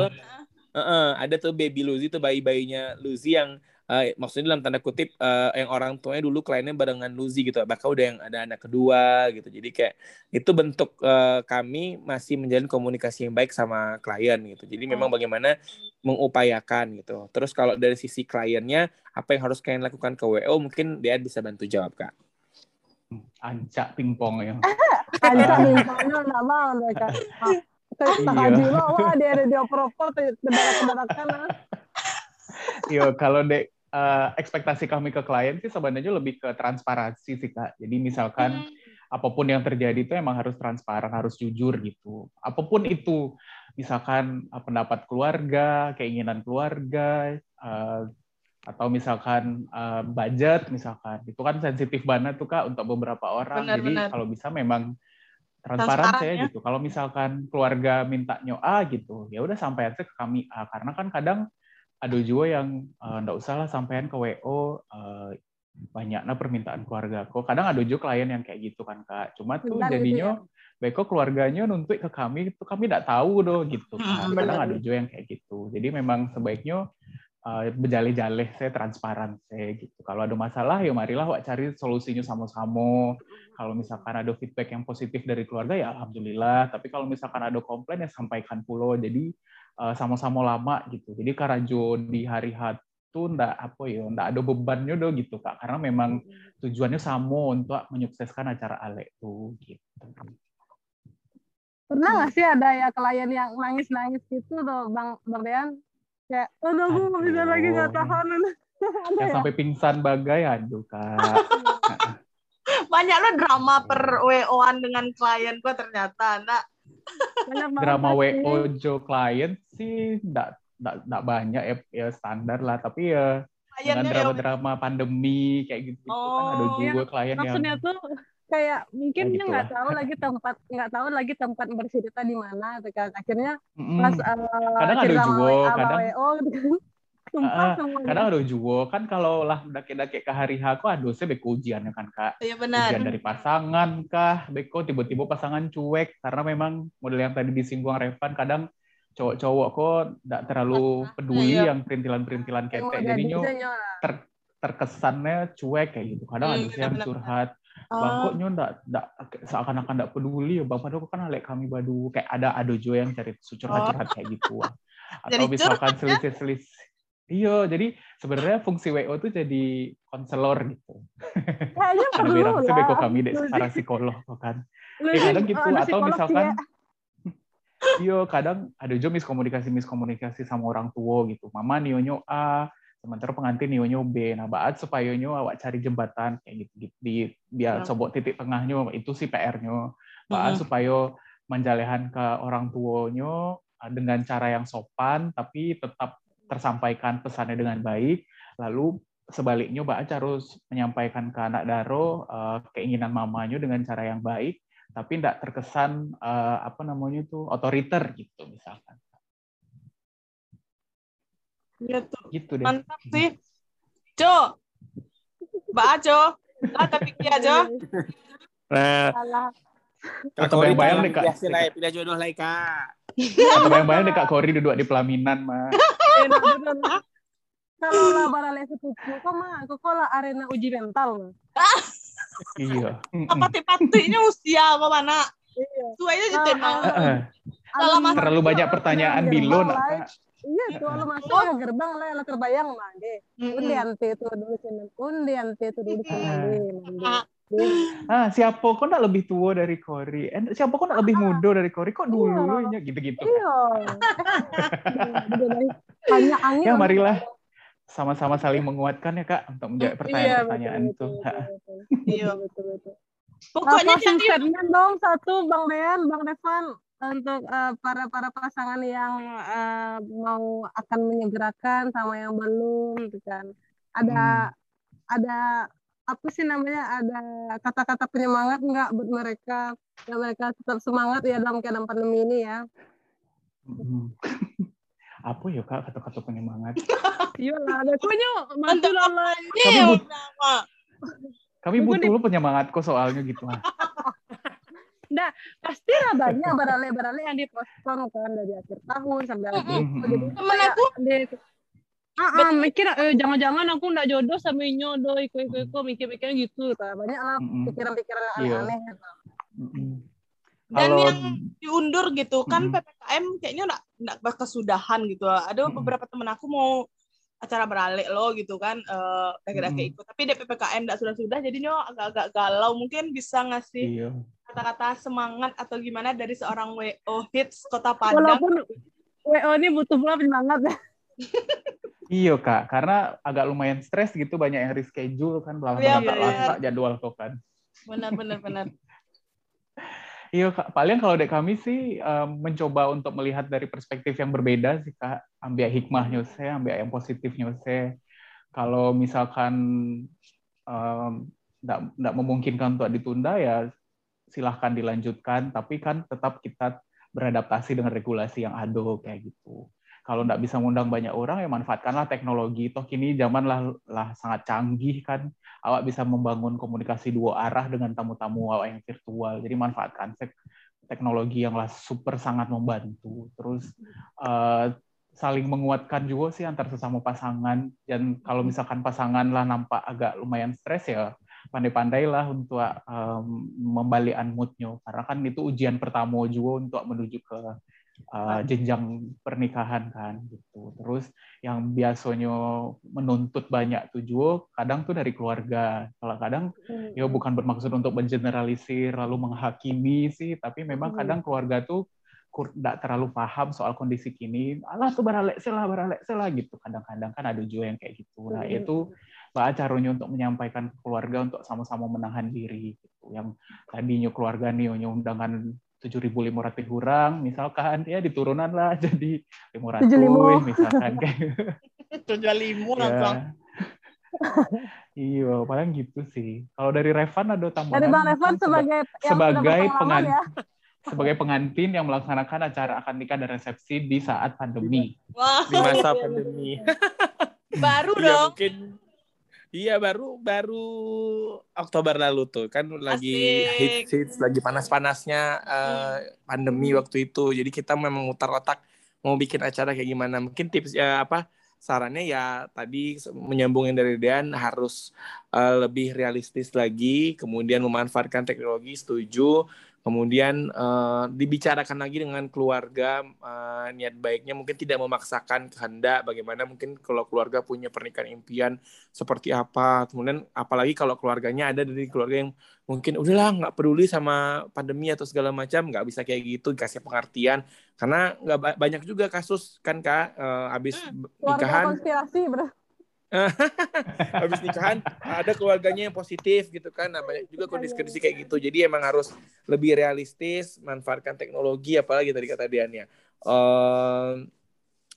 [0.76, 5.14] Uh, uh, ada tuh baby Luzi tuh bayi-bayinya Luzi yang uh, maksudnya dalam tanda kutip
[5.22, 9.30] uh, yang orang tuanya dulu kliennya barengan Luzi gitu bahkan udah yang ada anak kedua
[9.34, 9.48] gitu.
[9.50, 9.94] Jadi kayak
[10.34, 14.66] itu bentuk uh, kami masih menjalin komunikasi yang baik sama klien gitu.
[14.66, 15.16] Jadi memang hmm.
[15.16, 15.50] bagaimana
[16.06, 17.30] mengupayakan gitu.
[17.34, 21.40] Terus kalau dari sisi kliennya apa yang harus kalian lakukan ke WO mungkin dia bisa
[21.40, 22.14] bantu jawab kak.
[23.40, 24.54] Ancak pingpong ya.
[25.22, 27.08] Ancak pingpongnya nama mereka.
[27.96, 30.12] Tak haji wah dia ada dioper-oper
[30.44, 31.48] kendaraan-kendaraan
[32.92, 37.80] Yo, kalau dek uh, ekspektasi kami ke klien sih sebenarnya lebih ke transparansi sih kak.
[37.80, 39.16] Jadi misalkan hmm.
[39.16, 42.28] apa pun yang terjadi itu emang harus transparan, harus jujur gitu.
[42.44, 43.40] Apa pun itu,
[43.80, 48.12] misalkan uh, pendapat keluarga, keinginan keluarga, uh,
[48.66, 53.64] atau misalkan uh, budget, misalkan itu kan sensitif banget tuh kak untuk beberapa orang.
[53.64, 54.08] Benar, Jadi benar.
[54.10, 54.98] kalau bisa memang
[55.62, 56.44] transparan saya ya.
[56.50, 56.62] gitu.
[56.62, 60.66] Kalau misalkan keluarga minta A gitu, ya udah sampai aja ke kami A.
[60.70, 61.40] Karena kan kadang
[62.02, 62.68] ada juga yang
[63.00, 65.32] uh, usah lah sampean ke WO uh,
[65.92, 67.28] banyaknya permintaan keluarga.
[67.28, 69.36] Kok kadang ada juga klien yang kayak gitu kan kak.
[69.36, 70.54] Cuma tuh Bentar jadinya gitu ya?
[70.76, 73.96] Beko keluarganya nuntut ke kami itu kami tidak tahu doh gitu.
[73.96, 74.36] Kan.
[74.36, 75.72] Kadang ada juga yang kayak gitu.
[75.72, 76.92] Jadi memang sebaiknya
[77.48, 79.96] uh, berjale-jale saya transparan saya gitu.
[80.04, 83.16] Kalau ada masalah ya marilah wak cari solusinya sama-sama.
[83.56, 86.68] Kalau misalkan ada feedback yang positif dari keluarga ya alhamdulillah.
[86.68, 89.00] Tapi kalau misalkan ada komplain ya sampaikan pulau.
[89.00, 89.32] Jadi
[89.76, 91.12] sama-sama lama gitu.
[91.12, 92.80] Jadi karajo di hari hat
[93.16, 95.60] itu ndak apa ya ndak ada bebannya do gitu kak.
[95.64, 96.20] Karena memang
[96.60, 100.06] tujuannya sama untuk menyukseskan acara ale itu gitu.
[101.88, 105.68] Pernah nggak sih ada ya klien yang nangis nangis gitu tuh bang bang Dean?
[106.28, 108.28] Kayak aduh aku nggak bisa lagi nggak tahan.
[109.16, 109.40] Ya, ya?
[109.40, 110.44] sampai pingsan bagai.
[110.44, 111.16] Aduh kak.
[112.94, 116.68] Banyak lo drama per wo-an dengan klien gue ternyata nak
[117.78, 122.78] drama wo jo klien sih enggak enggak banyak ya, ya standar lah.
[122.82, 127.84] Tapi ya dengan drama-drama pandemi kayak gitu, oh, kan ada juga ya, klien maksudnya yang
[127.84, 127.98] tuh
[128.46, 132.90] kayak mungkin dia nggak tahu lagi tempat nggak tahu lagi tempat bercerita di mana gitu
[132.96, 133.10] kan.
[133.12, 136.78] Akhirnya mm pas uh, kadang ada juga kadang WO, gitu kan.
[137.36, 141.36] Sumpah, uh, kadang ada juga kan kalau lah dake-dake ke hari H kok aduh saya
[141.36, 142.40] beko ujiannya kan kak?
[142.40, 142.96] Iya benar.
[142.96, 144.48] Ujian dari pasangan kah?
[144.48, 148.62] Beko tiba-tiba pasangan cuek karena memang model yang tadi disinggung Revan kadang
[149.16, 151.72] cowok-cowok kok tidak terlalu peduli iya.
[151.72, 153.40] yang perintilan-perintilan ketek jadinya
[154.00, 154.12] ter,
[154.64, 156.24] terkesannya cuek kayak gitu.
[156.28, 157.50] Kadang hmm, ada yang curhat
[157.92, 159.06] Bang kok nyo ndak ndak
[159.46, 160.64] seakan-akan ndak peduli?
[160.64, 162.10] Ya Bang padahal kan alek kami badu.
[162.10, 164.58] Kayak ada ado jo yang cari curhat-curhat kayak gitu.
[165.26, 165.98] Atau misalkan ya?
[166.02, 166.85] selisih-selisih
[167.26, 169.66] Iya, jadi sebenarnya fungsi WO itu jadi
[170.14, 171.02] konselor gitu.
[171.74, 172.54] Kayaknya perlu lah.
[172.62, 174.62] Ada beko kami deh para psikolog kan.
[175.02, 176.46] Ya, kadang gitu atau misalkan
[178.02, 181.50] Iya, kadang ada juga miskomunikasi miskomunikasi sama orang tua gitu.
[181.54, 182.70] Mama nionyo A,
[183.06, 186.96] sementara pengantin nyonya B nah baat supaya nyo awak cari jembatan kayak gitu, gitu.
[186.98, 187.16] di
[187.54, 187.86] biar ya.
[187.86, 189.94] sobok titik tengahnya itu sih PR-nya
[190.26, 190.62] baat hmm.
[190.66, 191.14] supaya
[191.46, 198.26] menjalehan ke orang tuanya ah, dengan cara yang sopan tapi tetap tersampaikan pesannya dengan baik
[198.62, 204.62] lalu sebaliknya baat harus menyampaikan ke anak daro uh, keinginan mamanya dengan cara yang baik
[204.94, 208.96] tapi tidak terkesan uh, apa namanya itu otoriter gitu misalkan
[211.80, 212.20] Gitu.
[212.32, 212.66] Gitu deh.
[212.66, 213.36] Mantap sih.
[214.16, 214.56] Jo.
[215.76, 216.20] Mbak Ajo.
[216.72, 217.58] Lah tapi kia Jo.
[218.72, 219.12] Nah.
[220.38, 221.24] Atau bayang-bayang deh Kak.
[221.36, 223.05] Pilih, pilih jodoh lah Kak.
[223.16, 225.72] Atau bayang-bayang deh Kak Kori duduk di pelaminan mah.
[227.76, 231.32] Kalau lah barale sepupu kok mah kok lah arena uji mental mah.
[232.60, 233.00] iya.
[233.30, 235.20] Apa pati-patinya usia apa mana?
[235.56, 235.86] Iya.
[235.96, 236.52] Tuanya jadi
[237.76, 239.68] Kalau terlalu banyak pertanyaan bilon.
[240.46, 241.58] Iya tuh kalau masuk oh.
[241.58, 243.14] gerbang lah lah terbayang mandi.
[243.42, 246.22] Undi ante itu dulu sih Undi ante itu dulu sih.
[248.12, 250.30] Ah, siapa kok nak lebih tua dari Kori?
[250.30, 251.90] Eh, siapa kok nak lebih muda dari Kori?
[251.94, 252.80] Kok dulu iya.
[252.82, 253.22] gitu-gitu?
[253.22, 253.54] Iya.
[256.06, 256.66] Banyak angin.
[256.66, 257.18] Ya marilah
[257.86, 261.08] sama-sama saling menguatkan ya kak untuk menjawab pertanyaan-pertanyaan iya, itu.
[262.10, 262.94] Iya betul betul.
[263.54, 270.00] Pokoknya jadi dong satu Bang Dean, Bang Devan untuk uh, para para pasangan yang uh,
[270.02, 273.52] mau akan menyegerakan sama yang belum gitu kan
[273.92, 275.14] ada hmm.
[275.14, 275.40] ada
[276.06, 277.02] apa sih namanya?
[277.02, 277.20] Ada
[277.62, 279.60] kata-kata penyemangat nggak buat mereka?
[280.06, 282.66] Dan mereka tetap semangat ya dalam keadaan pandemi ini ya.
[283.66, 284.14] Hmm.
[285.26, 286.78] apa ya kak kata-kata penyemangat?
[287.36, 288.32] Iya lah ada kunyo
[288.64, 290.64] mantu kami, but
[291.60, 293.44] kami butuh lo penyemangat kok soalnya gitu
[295.16, 295.30] Nah,
[295.62, 299.84] pasti lah banyak barale-barale yang dipospon kan dari akhir tahun sampai akhir tahun.
[300.02, 300.84] Jadi temen aku
[302.16, 306.72] Ah, ah mikir eh, jangan-jangan aku nggak jodoh sama nyodo iko iko iko mikir-mikirnya gitu
[306.80, 306.96] ta.
[306.96, 308.34] Banyak lah pikiran-pikiran iya.
[308.40, 309.08] aneh-aneh gitu.
[310.66, 311.04] Dan Halo.
[311.04, 311.20] yang
[311.60, 313.82] diundur gitu kan PPKM kayaknya nggak
[314.24, 315.28] nggak kesudahan gitu.
[315.28, 316.88] Ada beberapa temen aku mau
[317.36, 319.92] acara beralih lo gitu kan eh uh, hmm.
[319.92, 324.10] ikut tapi di PPKM nggak sudah sudah jadinya agak-agak galau mungkin bisa ngasih iya
[324.56, 328.24] kata-kata semangat atau gimana dari seorang WO hits Kota Padang.
[328.24, 328.64] Walaupun
[329.28, 330.76] WO ini butuh pula penyemangat ya.
[332.12, 336.56] iya kak, karena agak lumayan stres gitu banyak yang reschedule kan, belum iya, iya, iya.
[336.70, 337.38] jadwal kok kan.
[337.88, 338.66] Benar benar benar.
[340.36, 344.84] iya kak, paling kalau dari kami sih um, mencoba untuk melihat dari perspektif yang berbeda
[344.84, 347.96] sih kak, ambil hikmahnya saya, ambil yang positifnya saya.
[348.56, 349.54] Kalau misalkan
[350.64, 351.14] um,
[351.98, 353.68] memungkinkan untuk ditunda ya
[354.30, 356.82] silahkan dilanjutkan, tapi kan tetap kita
[357.16, 359.72] beradaptasi dengan regulasi yang ada kayak gitu.
[360.06, 362.70] Kalau nggak bisa mengundang banyak orang, ya manfaatkanlah teknologi.
[362.70, 365.34] Toh kini zaman lah, lah sangat canggih kan.
[365.66, 369.42] Awak bisa membangun komunikasi dua arah dengan tamu-tamu awak yang virtual.
[369.42, 370.14] Jadi manfaatkan
[370.86, 373.34] teknologi yang lah super sangat membantu.
[373.34, 373.66] Terus
[374.22, 374.78] uh,
[375.18, 377.74] saling menguatkan juga sih antar sesama pasangan.
[377.90, 381.18] Dan kalau misalkan pasangan lah nampak agak lumayan stres ya
[381.50, 382.58] pandai-pandailah untuk
[382.90, 387.38] um, membalikan moodnya karena kan itu ujian pertama juga untuk menuju ke
[388.12, 391.06] uh, jenjang pernikahan kan gitu terus
[391.42, 392.32] yang biasanya
[392.84, 396.96] menuntut banyak tuh juga kadang tuh dari keluarga kalau kadang hmm.
[396.98, 401.00] ya bukan bermaksud untuk mengeneralisir lalu menghakimi sih tapi memang hmm.
[401.00, 401.88] kadang keluarga tuh
[402.36, 406.60] tidak terlalu paham soal kondisi kini, alah tuh baralek lah, baralek lah gitu.
[406.60, 408.28] Kadang-kadang kan ada juga yang kayak gitu.
[408.28, 408.60] Nah hmm.
[408.60, 408.92] itu
[409.32, 413.16] bah caranya untuk menyampaikan ke keluarga untuk sama-sama menahan diri gitu.
[413.16, 413.40] Yang
[413.72, 415.56] tadinya keluarga nih undangan
[415.88, 419.22] 7.500 kurang misalkan ya diturunan lah jadi
[419.54, 421.62] 500 misalkan kayak
[422.04, 423.18] 75 langsung.
[424.96, 426.48] iya, paling gitu sih.
[426.56, 427.76] Kalau dari Revan ada tambahan.
[427.80, 430.24] Dari Bang Revan sebagai sebagai pengantin ya?
[430.86, 434.94] sebagai pengantin yang melaksanakan acara akad nikah dan resepsi di saat pandemi.
[435.18, 435.50] Wow.
[435.50, 436.62] Di masa pandemi.
[437.56, 438.30] Baru iya, dong.
[438.36, 438.54] mungkin
[439.56, 440.68] Iya baru baru
[441.56, 442.52] Oktober lalu tuh.
[442.52, 446.28] Kan lagi hits hits lagi panas panasnya uh, eh, hmm.
[446.28, 447.32] pandemi waktu itu.
[447.32, 448.60] Jadi kita memang mutar otak
[449.00, 450.20] mau bikin acara kayak gimana.
[450.20, 454.92] Mungkin tips ya apa sarannya ya tadi menyambungin dari Dean harus
[455.32, 459.50] uh, lebih realistis lagi kemudian memanfaatkan teknologi setuju
[459.86, 466.74] kemudian uh, dibicarakan lagi dengan keluarga uh, niat baiknya mungkin tidak memaksakan kehendak bagaimana mungkin
[466.82, 468.58] kalau keluarga punya pernikahan impian
[468.90, 469.86] seperti apa.
[469.86, 472.34] Kemudian apalagi kalau keluarganya ada dari keluarga yang
[472.66, 477.46] mungkin udahlah nggak peduli sama pandemi atau segala macam nggak bisa kayak gitu kasih pengertian.
[477.78, 481.78] Karena nggak banyak juga kasus kan kak uh, habis hmm, nikahan.
[481.78, 482.50] konspirasi bro
[484.24, 486.92] habis nikahan ada keluarganya yang positif gitu kan.
[486.92, 488.36] Nah banyak juga kondisi-kondisi kayak gitu.
[488.38, 489.14] Jadi emang harus
[489.46, 492.86] lebih realistis manfaatkan teknologi apalagi tadi kata Dian ya.
[493.26, 494.30] Um,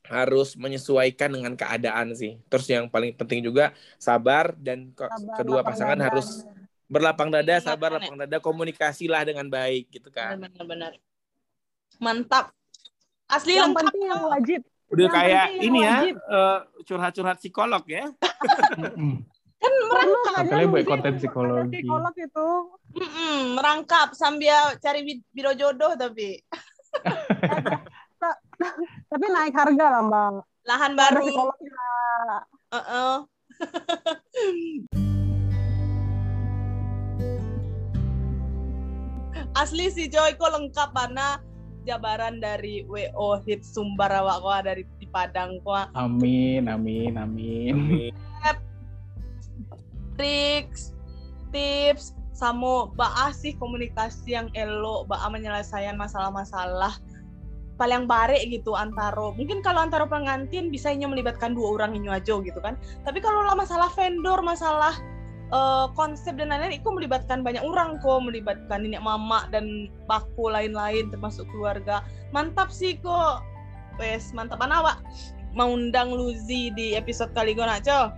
[0.09, 2.41] harus menyesuaikan dengan keadaan sih.
[2.49, 6.07] Terus yang paling penting juga sabar dan sabar, kedua pasangan dada.
[6.09, 6.49] harus
[6.89, 10.41] berlapang dada iya, sabar lapang dada komunikasilah dengan baik gitu kan.
[10.41, 10.97] Benar-benar
[12.01, 12.57] mantap.
[13.29, 18.09] Asli yang penting yang wajib Udah yang kayak ini ya, uh, curhat-curhat psikolog ya.
[19.59, 20.47] kan merangkap.
[20.49, 21.85] Kalian buat konten psikologi.
[21.85, 22.49] Psikolog itu.
[22.97, 26.41] Mm -mm, merangkap sambil cari biro jodoh tapi.
[29.13, 30.41] tapi naik harga lah bang.
[30.65, 31.53] Lahan baru.
[32.73, 33.29] Uh -uh.
[39.59, 41.43] Asli si Joy kok lengkap mana
[41.89, 45.73] jabaran dari WO hit sumber awak ko dari di Padang ko.
[45.97, 48.13] Amin, amin, amin.
[50.21, 50.93] Tricks,
[51.49, 57.01] tips, sama baa sih komunikasi yang elo, baa menyelesaikan masalah-masalah
[57.79, 62.43] paling bare gitu antara mungkin kalau antara pengantin bisa hanya melibatkan dua orang ini aja
[62.43, 62.75] gitu kan
[63.07, 64.99] tapi kalau lah masalah vendor masalah
[65.51, 68.21] uh, konsep dan lain-lain itu melibatkan banyak orang kok.
[68.25, 72.05] Melibatkan nenek mama dan baku lain-lain termasuk keluarga.
[72.33, 73.45] Mantap sih kok.
[73.99, 74.63] Wes mantap.
[74.63, 75.01] Awak
[75.57, 78.13] mau undang Luzi di episode kali gue naco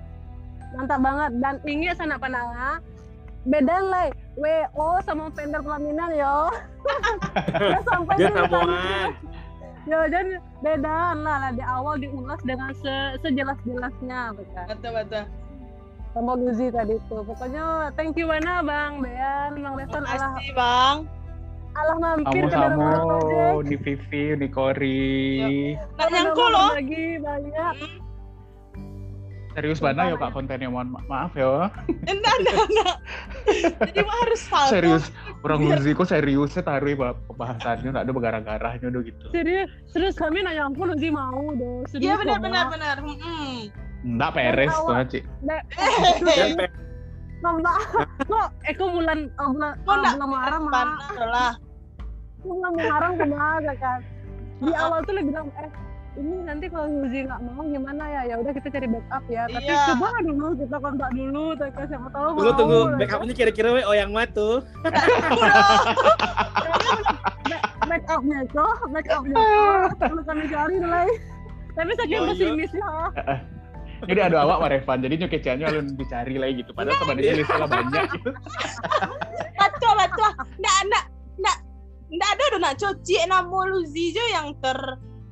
[0.74, 1.30] mantap banget.
[1.42, 2.78] Dan ingat sana pananga
[3.48, 6.52] beda lah WO sama vendor pelaminan yo.
[7.88, 9.16] Sampai dia samuan
[9.88, 11.50] yo jadi beda lah, lah.
[11.56, 14.64] Di awal diulas dengan se sejelas-jelasnya betul.
[14.68, 15.24] Betul betul
[16.14, 17.16] sama Luzi tadi itu.
[17.22, 20.32] Pokoknya thank you mana Bang Bean, Bang Revan Allah.
[20.54, 20.96] Bang.
[21.70, 22.82] Allah mampir -samu,
[23.62, 25.78] ke di Vivi, di Kori.
[25.78, 26.70] Nggak nyangka loh.
[26.74, 27.74] Lagi banyak.
[27.78, 28.09] Hmm.
[29.50, 31.66] Serius banget ya Pak kontennya mohon ma maaf ya.
[32.06, 32.96] Enggak, enggak, enggak.
[33.90, 34.70] Jadi mah harus salto.
[34.70, 35.04] Serius,
[35.42, 39.24] orang Luzi kok seriusnya taruh ya pembahasannya enggak ada bergarah-garahnya udah gitu.
[39.34, 41.82] Serius, serius kami nanya ampun Luzi mau dong.
[41.98, 42.96] Iya benar benar benar.
[43.02, 43.66] Hmm.
[44.06, 45.20] Enggak peres tuh, Ci.
[47.40, 47.78] Mbak,
[48.28, 51.56] kok Eko bulan oh, bulan oh, bulan Muharram lah.
[52.44, 54.00] Bulan Muharram ke mana kan?
[54.60, 58.34] Di awal tuh lagi bilang eh ini nanti kalau Nuzi nggak mau gimana ya?
[58.34, 59.46] Ya udah kita cari backup ya.
[59.46, 59.94] Tapi iya.
[59.94, 63.94] coba dulu kita kontak dulu tapi siapa tahu tunggu mau, tunggu backupnya kira-kira we oh
[63.94, 64.64] yang mana tuh?
[67.90, 69.42] Backupnya kok backupnya
[69.98, 71.10] perlu kami cari mulai
[71.74, 72.86] tapi saking pesimisnya.
[74.00, 76.70] Jadi ada awak Marevan jadi nyokeciannya lu dicari lagi gitu.
[76.70, 78.04] Padahal sebenarnya listnya banyak.
[78.14, 78.30] Gitu
[79.60, 81.04] kacau lah tuh ndak ndak
[81.40, 81.56] ndak
[82.10, 84.78] ndak ada do nak coci nama Luzi jo yang ter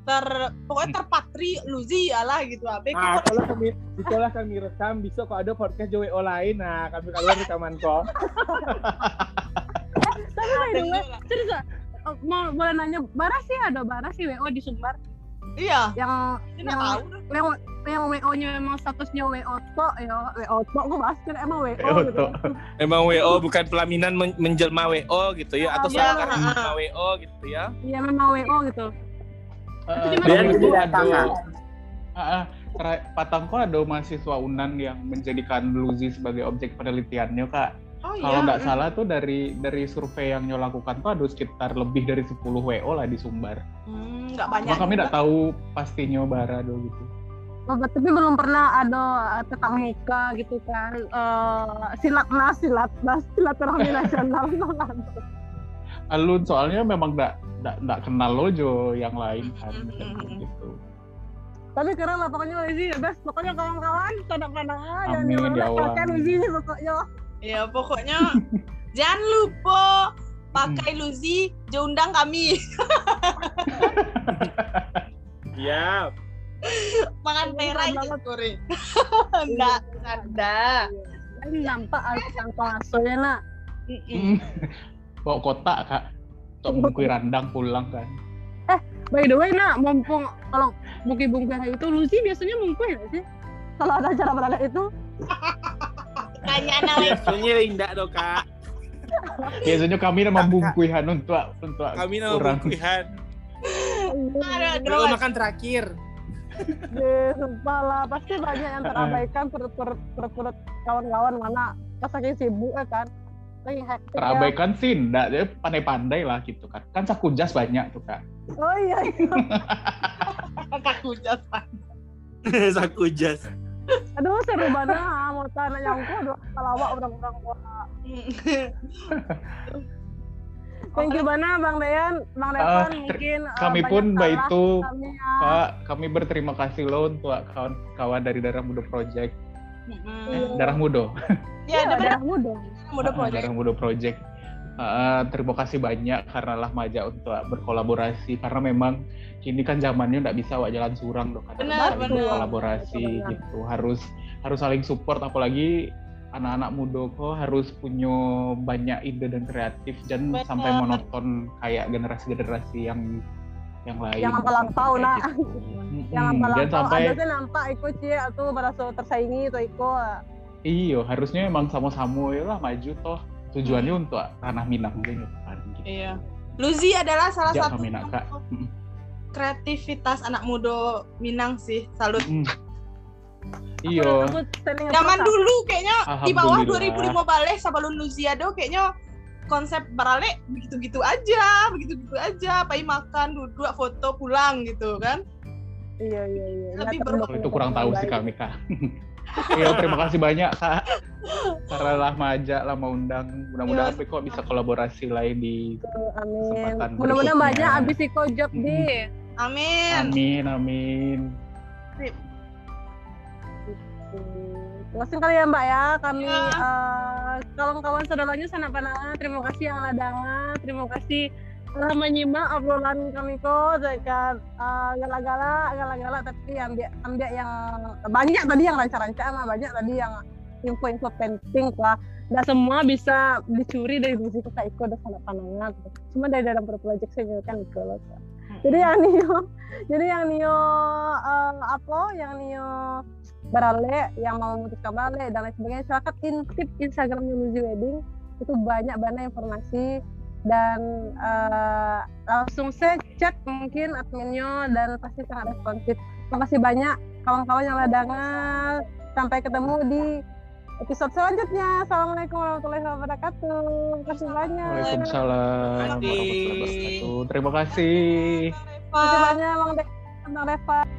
[0.09, 0.25] ter
[0.65, 5.53] pokoknya terpatri Luzi lah gitu abe Nah, kalau kami setelah kami rekam bisa kok ada
[5.53, 8.03] podcast JWO lain nah kami keluar rekaman kok.
[9.99, 11.51] Tapi by the way, serius
[12.09, 14.97] oh, mau boleh nanya, Bara sih ada Bara sih WO di Sumbar
[15.59, 17.03] iya yang yang tahu
[17.35, 17.47] yang
[17.89, 21.73] yang WO-nya emang statusnya WO to ya WO to gue bahas kan emang WO
[22.05, 22.21] gitu.
[22.21, 22.27] Oto.
[22.77, 26.37] Emang WO bukan pelaminan men- menjelma WO gitu ya atau Iya, samaran ah.
[26.37, 27.65] menjelma WO gitu ya.
[27.81, 28.87] Iya memang WO gitu.
[29.89, 30.69] Eh, di mana dan itu?
[30.77, 32.45] ada
[33.17, 37.73] Patangko ada mahasiswa Unan yang menjadikan Luzi sebagai objek penelitiannya kak.
[38.05, 41.75] oh Kalau iya nggak salah tuh dari dari survei yang nyo lakukan tuh ada sekitar
[41.75, 43.59] lebih dari 10 WO lah di Sumbar.
[43.89, 45.37] Hmm, nggak banyak Cuma kami nggak tahu
[45.75, 47.03] pastinya bara do gitu.
[47.69, 49.05] Oh, tapi belum pernah ada
[49.41, 50.93] eh, tetap muka gitu kan.
[51.01, 54.47] Eh silat nas, silat nas, silaturahmi nasional.
[56.13, 57.48] Alun soalnya memang nggak
[57.83, 60.41] nggak kenal lojo yang lain kan Mm-mm.
[60.43, 60.69] gitu.
[61.77, 65.95] tapi keren lah pokoknya Lizzy best pokoknya kawan-kawan tanda pandangan dan Amin, ya Allah.
[66.51, 66.97] pokoknya
[67.39, 68.19] ya pokoknya
[68.99, 69.85] jangan lupa
[70.51, 72.57] pakai Luzi undang kami
[75.59, 76.11] Iya.
[77.23, 78.59] makan merah itu kore
[79.47, 80.91] nggak ada
[81.47, 83.41] nampak alus kantong asonya nak
[83.89, 84.37] Hmm.
[85.25, 86.03] Bawa kotak kak,
[86.61, 88.09] untuk mengkui randang pulang kan.
[89.09, 90.69] by the way nak mumpung kalau
[91.09, 93.25] bungkui kayak itu Lucy biasanya mungkui nggak sih
[93.81, 94.83] kalau ada acara berada itu
[96.49, 98.43] tanya anak Biasanya indah dong kak.
[99.67, 101.35] Biasanya kami nama bungkuihan untuk
[101.65, 103.09] untuk Kami nama ada
[103.59, 104.79] Iya.
[104.87, 105.85] Kalau makan terakhir.
[106.91, 110.57] Deh, sumpah lah pasti banyak yang terabaikan perut perut perut perut
[110.87, 113.07] kawan-kawan mana pas lagi sibuk ya kan
[113.71, 113.95] ya.
[114.13, 116.81] Terabaikan sih, enggak, dia pandai-pandai lah gitu kan.
[116.93, 118.21] Kan sakujas banyak tuh kak.
[118.49, 119.29] oh iya iya.
[120.89, 121.59] aku jasa
[122.77, 123.45] Saku jas.
[124.21, 127.89] aduh seru banget ah, mau tanya nyangku aduh kalawak orang-orang wah
[130.97, 134.41] Thank you banget Bang Dean, Bang Ah, Devan ter- mungkin uh, kami banyak pun baik
[134.49, 135.33] itu kami, ya.
[135.39, 139.31] Pak, kami berterima kasih loh untuk kawan-kawan dari Darah Muda Project.
[139.89, 140.49] Eh, Iya.
[140.57, 141.05] Darah Muda.
[141.09, 141.37] ya ada
[141.67, 142.53] Iya, benar darah muda.
[142.89, 144.19] muda Ah, project Darah Muda Project.
[144.75, 149.03] Ah, terima kasih banyak karena lah Maja untuk berkolaborasi karena memang
[149.39, 152.23] kini kan zamannya nggak bisa wak jalan surang dong kan Benar, Harus saling benar.
[152.23, 153.29] berkolaborasi Benar.
[153.29, 154.01] gitu harus
[154.39, 155.91] harus saling support apalagi
[156.31, 158.15] anak-anak muda kok harus punya
[158.57, 160.47] banyak ide dan kreatif dan Benar.
[160.47, 161.27] sampai monoton
[161.59, 163.19] kayak generasi-generasi yang
[163.89, 165.19] yang lain Yang lampau, nak.
[165.27, 165.43] gitu.
[166.15, 170.19] Yang apa dan lampau sampai ada tuh nampak ikut sih atau merasa tersaingi atau ikut.
[170.61, 173.19] iyo harusnya emang sama-sama ya lah maju toh
[173.51, 175.81] tujuannya untuk tanah Minang gitu kan gitu.
[175.85, 176.13] iya
[176.57, 178.25] Luzi adalah salah Ya, satu nak, Kak.
[179.31, 182.45] kreativitas anak muda Minang sih salut Mm.
[183.81, 184.27] Iyo.
[184.91, 187.15] Zaman dulu kayaknya di bawah Alhamdulillah.
[187.15, 188.91] 2005 balik sebelum Luziado kayaknya
[189.49, 195.25] konsep barale begitu-gitu aja begitu-gitu aja pai makan duduk foto pulang gitu kan.
[195.99, 196.69] Iya iya iya.
[196.77, 198.53] Lebih Nggak ber- Kalau itu kurang tahu sih kami kak.
[199.29, 200.89] Iya terima kasih banyak kak.
[201.69, 203.29] Karena lah maja lah mau undang.
[203.53, 204.09] Mudah-mudahan Iya.
[204.09, 205.77] kok bisa kolaborasi lain di.
[206.17, 206.41] Amin.
[206.43, 207.69] Kesempatan Mudah-mudahan berikutnya.
[207.69, 209.05] banyak abis ikut job di.
[209.37, 211.21] amin Amin amin.
[214.89, 215.85] Terima kali ya Mbak ya.
[216.01, 216.41] Kami Ya.
[216.49, 219.15] eh, kawan-kawan saudaranya sana pandangan.
[219.21, 220.53] Terima kasih yang ladangan.
[220.65, 221.23] Terima kasih
[221.69, 223.85] telah menyimak obrolan kami kok.
[223.85, 227.51] Kan eh, gala-gala, gala-gala tapi ambil ambil yang
[228.09, 230.13] banyak tadi yang ranca-ranca mah banyak tadi yang
[230.65, 232.01] info-info penting lah.
[232.29, 235.71] Nggak semua bisa dicuri dari musik kita ikut dan sana pandangan.
[236.17, 238.01] Cuma dari dalam project saya kan ikut loh.
[238.59, 239.47] Jadi yang Nio,
[239.87, 240.57] jadi yang Nio
[241.21, 242.01] eh, apa?
[242.17, 242.69] Yang Nio
[243.49, 247.99] berale, yang mau memutuskan berale dan lain sebagainya, silakan intip Instagramnya Luzi Wedding
[248.39, 249.99] itu banyak banget informasi
[250.47, 250.79] dan
[251.19, 255.97] eh, langsung saya chat mungkin adminnya dan pasti sangat responsif.
[255.99, 256.95] Terima kasih banyak
[257.27, 258.85] kawan-kawan yang ladangan.
[259.17, 260.03] Sampai ketemu di
[260.79, 261.83] episode selanjutnya.
[261.83, 263.63] Assalamualaikum warahmatullahi wabarakatuh.
[263.99, 264.71] Terima kasih banyak.
[264.71, 265.35] Waalaikumsalam
[265.75, 267.27] warahmatullahi wabarakatuh.
[267.27, 268.55] Terima kasih.
[268.55, 269.89] Terima kasih banyak Bang Dek,
[270.31, 270.98] Bang Reva.